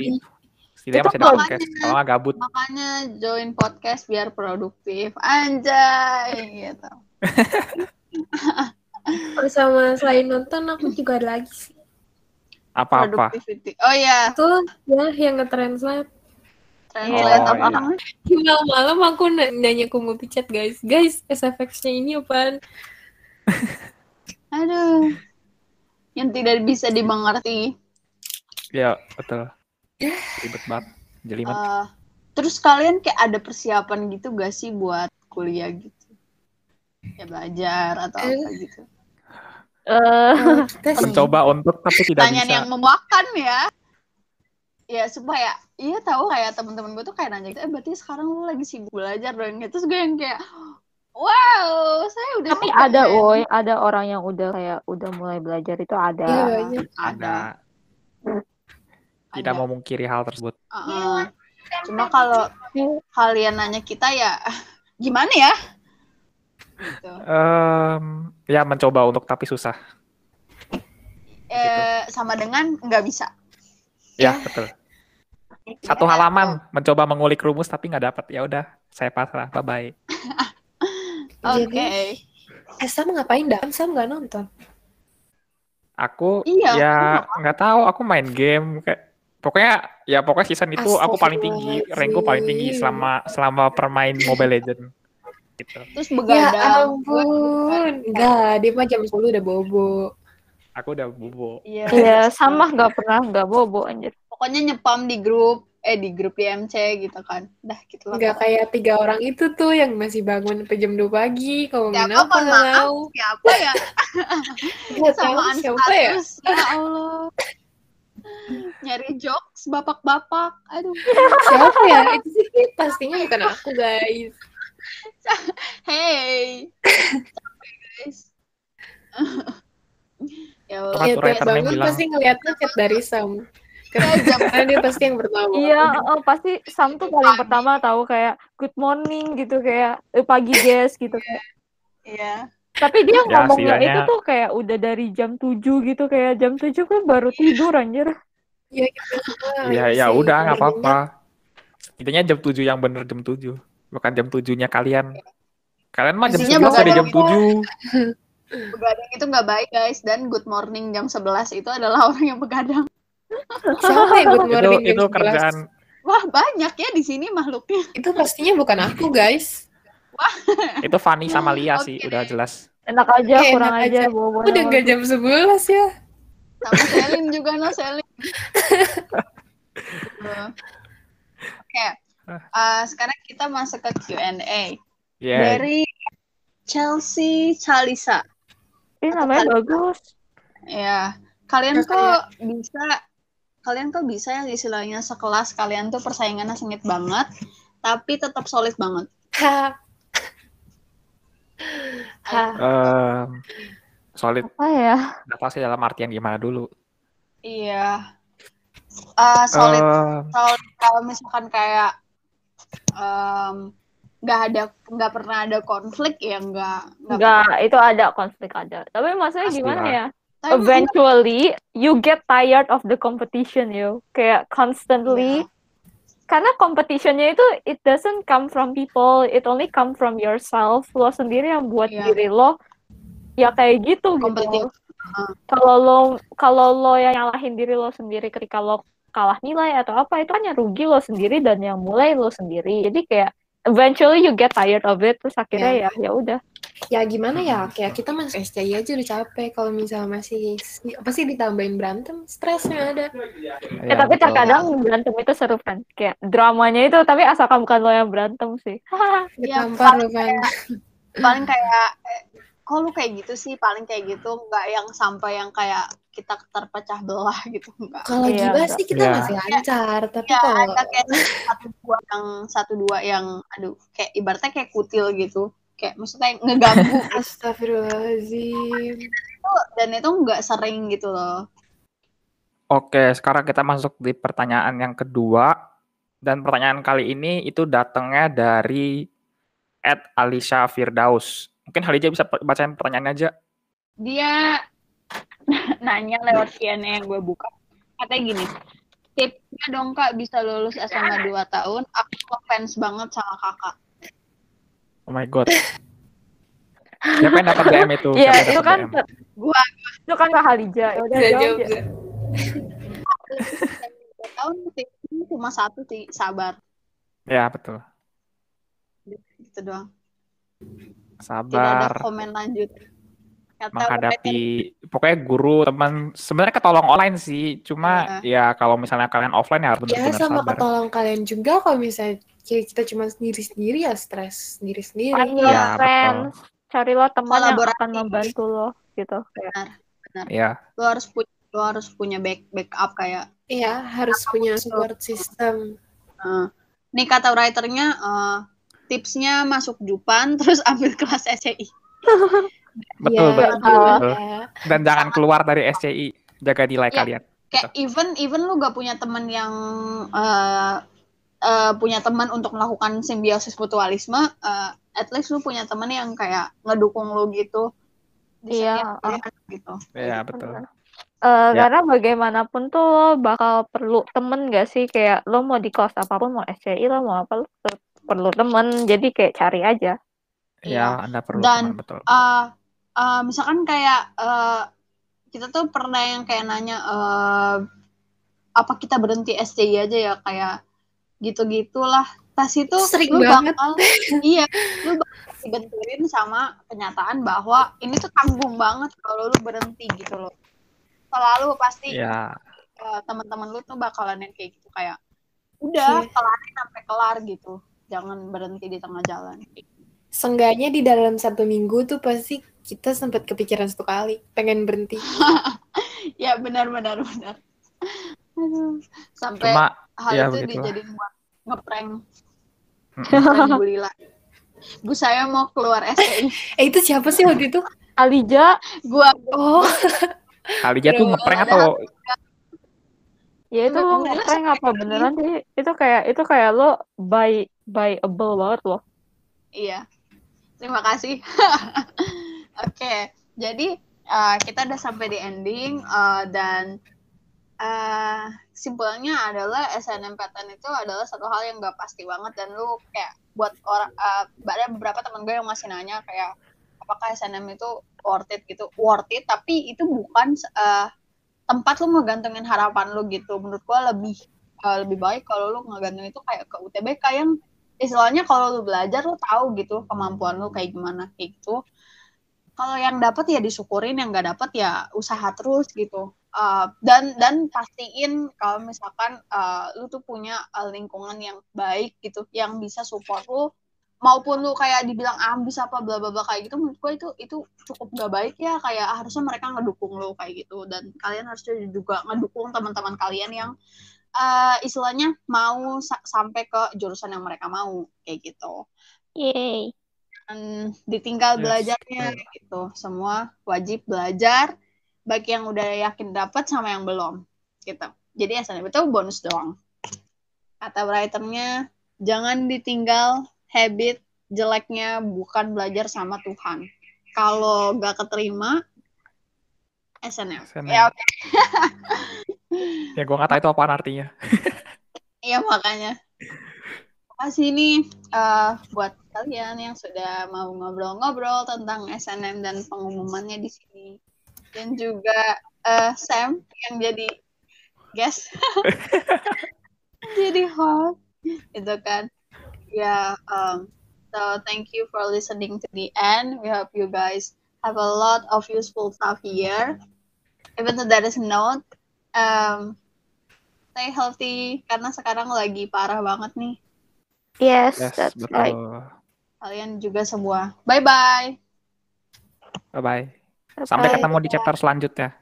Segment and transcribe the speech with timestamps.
[0.85, 5.09] Itu masih ada makanya- podcast kalau nggak gabut Makanya join podcast biar produktif.
[5.17, 6.89] Anjay gitu.
[9.49, 11.73] sama selain nonton aku juga ada lagi sih.
[12.75, 13.31] apa-apa.
[13.79, 14.45] Oh iya, Itu
[14.83, 16.11] ya yang nge-translate.
[16.91, 17.79] translate Oh, apa iya.
[18.35, 20.83] Malam-malam aku na- nanya ke Mupi chat guys.
[20.83, 22.59] Guys, SFX-nya ini apaan?
[24.51, 25.15] Aduh.
[26.15, 27.75] Yang tidak bisa dimengerti.
[28.73, 29.47] ya betul
[30.43, 30.85] ribet banget
[31.23, 31.85] jelimet Eh,
[32.35, 36.07] terus kalian kayak ada persiapan gitu gak sih buat kuliah gitu?
[37.15, 38.59] Ya belajar atau apa Eh.
[38.65, 38.81] gitu.
[39.85, 42.57] Eh, Kalau kita sih, Mencoba untuk tapi tidak Pertanyaan bisa.
[42.57, 43.61] yang memuakan ya.
[44.85, 48.45] Ya supaya iya tahu kayak temen-temen gue tuh kayak nanya gitu, eh berarti sekarang lu
[48.45, 49.71] lagi sibuk belajar dong gitu.
[49.73, 50.39] Terus gue yang kayak
[51.13, 51.65] wow,
[52.05, 55.77] saya udah tapi sibuk, ada men." woi, ada orang yang udah kayak udah mulai belajar
[55.77, 56.25] itu ada.
[56.25, 56.85] Iya, banyak.
[56.97, 57.35] Ada.
[59.35, 59.59] Tidak Ada.
[59.59, 60.55] mau mengkiri hal tersebut.
[60.71, 61.27] Uh-uh.
[61.83, 62.47] Cuma kalau
[63.11, 64.39] kalian nanya kita ya
[65.03, 65.53] gimana ya?
[66.75, 67.11] Gitu.
[67.23, 68.05] Em,
[68.47, 69.75] ya mencoba untuk tapi susah.
[71.45, 73.31] Eh, sama dengan nggak bisa.
[74.15, 74.67] Ya, betul.
[75.81, 78.25] Satu halaman mencoba mengulik rumus tapi nggak dapat.
[78.29, 79.47] Ya udah, saya pasrah.
[79.49, 79.89] Bye bye.
[81.55, 81.69] Oke.
[81.69, 82.33] Jadi-
[82.75, 83.61] Eh, Sam ngapain dah?
[83.71, 84.45] Sam nggak nonton.
[85.95, 86.95] Aku Iya, ya
[87.39, 87.87] nggak tahu.
[87.87, 89.04] Aku main game kayak
[89.45, 94.51] pokoknya ya pokoknya season itu aku paling tinggi, rankku paling tinggi selama selama permain Mobile
[94.51, 94.81] Legend.
[95.55, 95.79] Gitu.
[95.93, 96.99] Terus Ya begadang.
[96.99, 97.93] Gue- ampun.
[98.03, 99.89] Enggak, dia mah jam 10 udah bobo.
[100.73, 101.63] Aku udah bobo.
[101.63, 101.87] Iya.
[101.87, 104.11] Iya, sama nggak pernah nggak bobo anjir.
[104.27, 107.47] Pokoknya nyepam di grup, eh di grup di MC gitu kan.
[107.63, 108.19] Dah gitu lah.
[108.19, 111.71] Enggak kayak tiga orang itu tuh yang masih bangun sampai jam 2 pagi.
[111.71, 112.91] Kalau Siapa, main apa nggak maaf?
[113.15, 113.73] Siapa ya?
[114.91, 116.11] Nggak tahu siapa ya?
[116.19, 116.27] status.
[116.43, 117.23] Ya Allah.
[118.85, 120.53] Nyari jokes bapak-bapak.
[120.73, 120.93] Aduh.
[121.49, 122.01] Siapa ya?
[122.19, 122.45] Itu sih
[122.77, 124.35] pastinya bukan aku guys.
[125.89, 126.69] Hey.
[126.85, 128.17] Capek, guys.
[130.69, 131.05] ya Allah.
[131.09, 133.49] Yang bangun pasti ngeliatnya chat dari Sam.
[133.95, 135.53] Karena dia pasti yang pertama.
[135.55, 140.51] Iya, oh, pasti Sam tuh paling pertama tahu kayak good morning gitu kayak eh, pagi
[140.51, 141.43] guys gitu kayak.
[142.05, 142.35] Iya.
[142.75, 146.53] Tapi dia Ya, ngomongnya setidaknya- itu tuh kayak udah dari jam 7 gitu kayak jam
[146.55, 148.07] 7 kan baru tidur anjir.
[148.67, 149.15] Iya gitu.
[149.23, 149.71] semua.
[149.71, 150.97] Ya Ayo ya sih, udah nggak apa-apa.
[151.95, 153.55] Intinya jam 7 yang bener jam 7.
[153.87, 155.15] Bukan jam 7-nya kalian.
[155.89, 158.11] Kalian mah jam Pastinya 11 dari jam 7.
[158.45, 162.83] Begadang itu nggak baik guys dan good morning jam 11 itu adalah orang yang begadang.
[163.79, 165.15] Siapa yang good Itu morning jam itu 11?
[165.15, 165.55] kerjaan
[166.05, 167.81] Wah banyak ya di sini makhluknya.
[167.91, 169.65] Itu pastinya bukan aku guys.
[170.87, 172.07] itu Fanny sama Lia sih, Oke.
[172.07, 172.67] udah jelas.
[172.85, 174.13] Enak aja, Eh, kurang enak aja aja.
[174.13, 174.39] bobo.
[174.45, 175.87] Udah nggak jam 11 ya.
[176.61, 178.07] Sama Selin juga no Selin.
[181.61, 181.87] Oke.
[182.25, 184.73] eh, sekarang kita masuk ke Q&A
[185.17, 185.85] Ya, dari
[186.65, 188.19] Chelsea Chalisa.
[188.99, 190.01] Ini namanya bagus.
[190.65, 192.85] Ya, kalian Nah, kok bisa
[193.61, 197.25] kalian kok bisa yang istilahnya sekelas kalian tuh persaingannya sengit banget
[197.79, 199.05] tapi tetap solid banget.
[202.25, 203.41] Em,
[204.13, 204.97] solid Apa ya?
[205.49, 206.67] sih dalam artian gimana dulu?
[207.39, 208.15] Iya.
[209.15, 211.99] Eh, solid Em, solid kalau misalkan kayak
[212.91, 213.71] em,
[214.25, 218.81] nggak ada nggak pernah ada konflik ya nggak nggak Enggak, itu ada konflik ada.
[218.89, 219.91] Tapi maksudnya Pasti gimana lah.
[219.91, 220.05] ya?
[220.41, 221.41] Tapi Eventually
[221.73, 224.01] you get tired of the competition yo.
[224.11, 225.53] Kayak constantly Iya.
[226.25, 230.89] Karena competitionnya itu it doesn't come from people, it only come from yourself.
[230.97, 232.11] Lo sendiri yang buat Iya.
[232.11, 232.57] diri lo
[233.37, 234.65] ya kayak gitu Kompetitif.
[234.65, 234.69] gitu.
[235.45, 235.97] Kalau lo
[236.33, 238.81] kalau lo yang nyalahin diri lo sendiri ketika lo
[239.13, 242.83] kalah nilai atau apa itu hanya rugi lo sendiri dan yang mulai lo sendiri.
[242.89, 243.31] Jadi kayak
[243.63, 246.39] eventually you get tired of it terus akhirnya ya ya udah.
[246.91, 247.71] Ya gimana ya?
[247.71, 249.47] Kayak kita masuk SCI aja udah capek.
[249.55, 250.59] Kalau misalnya masih
[250.99, 253.05] apa sih ditambahin berantem, stresnya ada.
[253.39, 253.55] Ya,
[253.87, 254.23] ya, tapi betul.
[254.27, 255.77] terkadang berantem itu seru kan.
[255.95, 258.77] Kayak dramanya itu tapi asalkan bukan lo yang berantem sih.
[259.39, 260.29] Iya, Ditampar lu kan.
[261.15, 262.21] paling kayak eh,
[262.67, 266.99] kok lu kayak gitu sih paling kayak gitu nggak yang sampai yang kayak kita terpecah
[267.07, 268.77] belah gitu enggak Kalau Iya, gibah enggak.
[268.79, 269.15] sih kita Iya.
[269.15, 271.07] masih lancar, tapi ya kalau ada kayak
[271.47, 275.41] satu dua yang satu dua yang aduh kayak ibaratnya kayak kutil gitu
[275.75, 278.97] kayak maksudnya ngeganggu Astagfirullahaladzim.
[279.77, 281.47] dan itu nggak sering gitu loh
[282.65, 285.53] Oke, sekarang kita masuk di pertanyaan yang kedua.
[286.17, 289.05] Dan pertanyaan kali ini itu datangnya dari
[289.85, 291.53] Ed Alisha Firdaus.
[291.69, 293.29] Mungkin Halija bisa bacain pertanyaannya aja.
[293.95, 294.59] dia
[295.85, 297.47] nanya lewat Q&A yang gue buka
[297.95, 298.45] katanya gini
[299.15, 303.75] tipsnya dong kak bisa lulus SMA 2 tahun aku ngefans banget sama kakak
[305.05, 305.47] Oh my god.
[307.05, 308.09] Siapa yang dapat DM itu?
[308.17, 309.05] Iya, itu kan DM?
[309.37, 309.61] Gua.
[310.05, 310.87] itu kan Kak Halija.
[310.97, 311.81] Ya udah jawab ya.
[314.35, 314.55] Tahun
[315.25, 316.59] cuma satu sih sabar
[317.25, 317.81] Ya, betul.
[319.41, 319.89] gitu doang
[321.15, 322.69] tidak ada Sabar komen lanjut
[323.55, 324.39] Kata menghadapi
[324.91, 329.87] pokoknya guru teman sebenarnya ketolong online sih cuma ya kalau misalnya kalian offline ya harus
[329.87, 334.61] Ya benar-benar sama sabar ketolong kalian juga kalau misalnya kayak kita cuma sendiri-sendiri ya stres
[334.61, 335.17] sendiri-sendiri.
[335.17, 335.75] Find Iya, your betul.
[335.75, 336.35] friends.
[336.65, 338.67] Carilah teman yang akan membantu lo.
[338.95, 339.75] gitu kayak
[340.31, 345.75] ya Lu harus punya lu harus punya back backup kayak Iya, harus punya support system.
[346.17, 346.45] eh,
[346.91, 348.37] nih kata writernya eh,
[348.87, 351.67] tipsnya masuk Jupan terus ambil kelas SCI.
[352.97, 353.83] betul Iya, betul, betul.
[353.83, 354.11] betul.
[354.15, 354.41] Ya.
[354.63, 356.07] dan jangan keluar dari SCI
[356.39, 356.97] jaga nilai Iya.
[356.97, 359.53] kalian Kayak even even lu gak punya teman yang
[360.09, 360.75] eh,
[361.39, 366.55] eh, punya teman untuk melakukan simbiosis mutualisme, eh, at least lu punya teman yang kayak
[366.63, 367.75] ngedukung lu gitu.
[368.39, 369.73] Di Iya, pilihan gitu.
[369.91, 370.69] ya betul Bener.
[371.19, 371.65] Eh, Ya.
[371.65, 374.85] Karena bagaimanapun tuh lo bakal perlu temen gak sih?
[374.85, 377.49] Kayak lo mau di kelas apa pun, mau SCI lo mau apa, lo
[378.05, 378.85] perlu temen.
[378.85, 379.97] Jadi kayak cari aja.
[380.61, 380.97] Iya.
[380.97, 382.43] ya anda perlu Dan- teman betul eh
[382.95, 384.61] eh, misalkan kayak eh,
[385.29, 387.57] kita tuh pernah yang kayak nanya eh,
[388.55, 390.65] apa kita berhenti SCI aja ya kayak
[391.19, 393.55] gitu-gitulah tas itu Sering lu banget.
[393.55, 393.71] bakal
[394.25, 394.43] iya
[394.83, 400.33] lu bakal dibenturin sama kenyataan bahwa ini tuh tanggung banget kalau lu berhenti gitu loh
[401.07, 402.33] selalu pasti ya
[402.75, 404.99] eh, teman-teman lu tuh bakalan yang kayak gitu kayak
[405.63, 406.11] udah Iya.
[406.11, 407.53] kelarin sampai kelar gitu
[407.87, 409.39] jangan berhenti di tengah jalan
[410.09, 414.95] Seenggaknya di dalam satu minggu tuh pasti kita sempat kepikiran satu kali pengen berhenti.
[416.23, 417.35] ya benar benar benar
[418.35, 418.83] Aduh,
[419.15, 420.71] sampai cuma hal ya, itu begitulah.
[420.75, 421.13] dijadiin buat
[421.47, 421.89] ngeprank.
[422.95, 423.51] Ngeprank
[424.81, 427.61] Bu saya mau keluar STI Eh itu siapa sih waktu itu?
[427.95, 429.11] Alija, gua.
[429.31, 429.63] Oh,
[430.61, 431.79] kali aja tuh ngeprank atau
[433.53, 435.33] ya itu lo ngeprank apa beneran sih?
[435.55, 438.81] Itu kayak itu kayak lo buy buyable banget loh.
[439.55, 439.87] iya.
[440.59, 441.19] Terima kasih.
[442.63, 443.11] Oke.
[443.35, 443.75] Jadi
[444.07, 446.79] eh, kita udah sampai di ending eh, dan
[447.55, 453.15] eh simpelnya adalah SNMPTN itu adalah satu hal yang gak pasti banget dan lu kayak
[453.35, 456.35] buat orang eh, ada beberapa teman gue yang masih nanya kayak
[456.83, 457.69] apakah SNM itu
[458.03, 458.43] worth it?
[458.47, 458.67] gitu.
[458.75, 460.87] Worth it tapi itu bukan eh,
[461.47, 463.39] tempat lu ngegantungin harapan lu gitu.
[463.39, 464.17] Menurut gue lebih
[464.67, 467.29] eh, lebih baik kalau lu ngegantungin itu kayak ke UTBK yang
[467.79, 471.63] istilahnya kalau lu belajar lu tahu gitu kemampuan lu kayak gimana kayak gitu.
[472.55, 477.47] Kalau yang dapat ya disyukurin yang nggak dapat ya usaha terus gitu Uh, dan dan
[477.47, 483.23] pastiin kalau misalkan uh, lu tuh punya uh, lingkungan yang baik gitu yang bisa support
[483.31, 483.55] lu
[484.03, 487.37] maupun lu kayak dibilang ambis apa bla bla bla kayak gitu menurut gue itu itu
[487.71, 492.03] cukup gak baik ya kayak harusnya mereka ngedukung lu kayak gitu dan kalian harusnya juga
[492.05, 493.51] ngedukung teman-teman kalian yang
[494.13, 498.67] uh, istilahnya mau sa- sampai ke jurusan yang mereka mau kayak gitu
[499.15, 499.71] Yeay.
[500.27, 500.37] dan
[500.83, 502.27] ditinggal Yes, belajarnya betul.
[502.35, 504.59] gitu semua wajib belajar
[505.05, 507.23] baik yang udah yakin dapat sama yang belum
[507.63, 507.87] gitu
[508.17, 509.55] jadi SNM itu bonus doang
[510.59, 511.69] kata writernya
[512.01, 514.01] jangan ditinggal habit
[514.33, 516.65] jeleknya bukan belajar sama Tuhan
[517.13, 518.65] kalau gak keterima
[520.03, 520.69] SNM, SNM.
[520.69, 521.03] ya oke
[522.97, 524.09] ya gue nggak tahu itu apaan artinya
[525.25, 525.97] Iya makanya.
[527.09, 527.75] Makasih nih
[528.13, 533.87] eh, buat kalian yang sudah mau ngobrol-ngobrol tentang SNM dan pengumumannya di sini.
[534.55, 537.07] Dan juga eh, Sam yang jadi
[537.91, 538.31] guest.
[540.19, 540.99] jadi host.
[541.51, 542.07] Itu kan.
[542.71, 543.67] Ya, um,
[544.15, 546.39] so thank you for listening to the end.
[546.39, 549.79] We hope you guys have a lot of useful stuff here.
[550.55, 551.63] Even though that is not,
[552.15, 552.79] um,
[553.75, 556.55] stay healthy karena sekarang lagi parah banget nih.
[557.43, 558.55] Yes, yes that's betul right.
[559.43, 560.55] Kalian juga semua.
[560.63, 561.35] Bye bye.
[562.71, 563.24] bye bye
[563.63, 565.15] sampai ketemu di chapter selanjutnya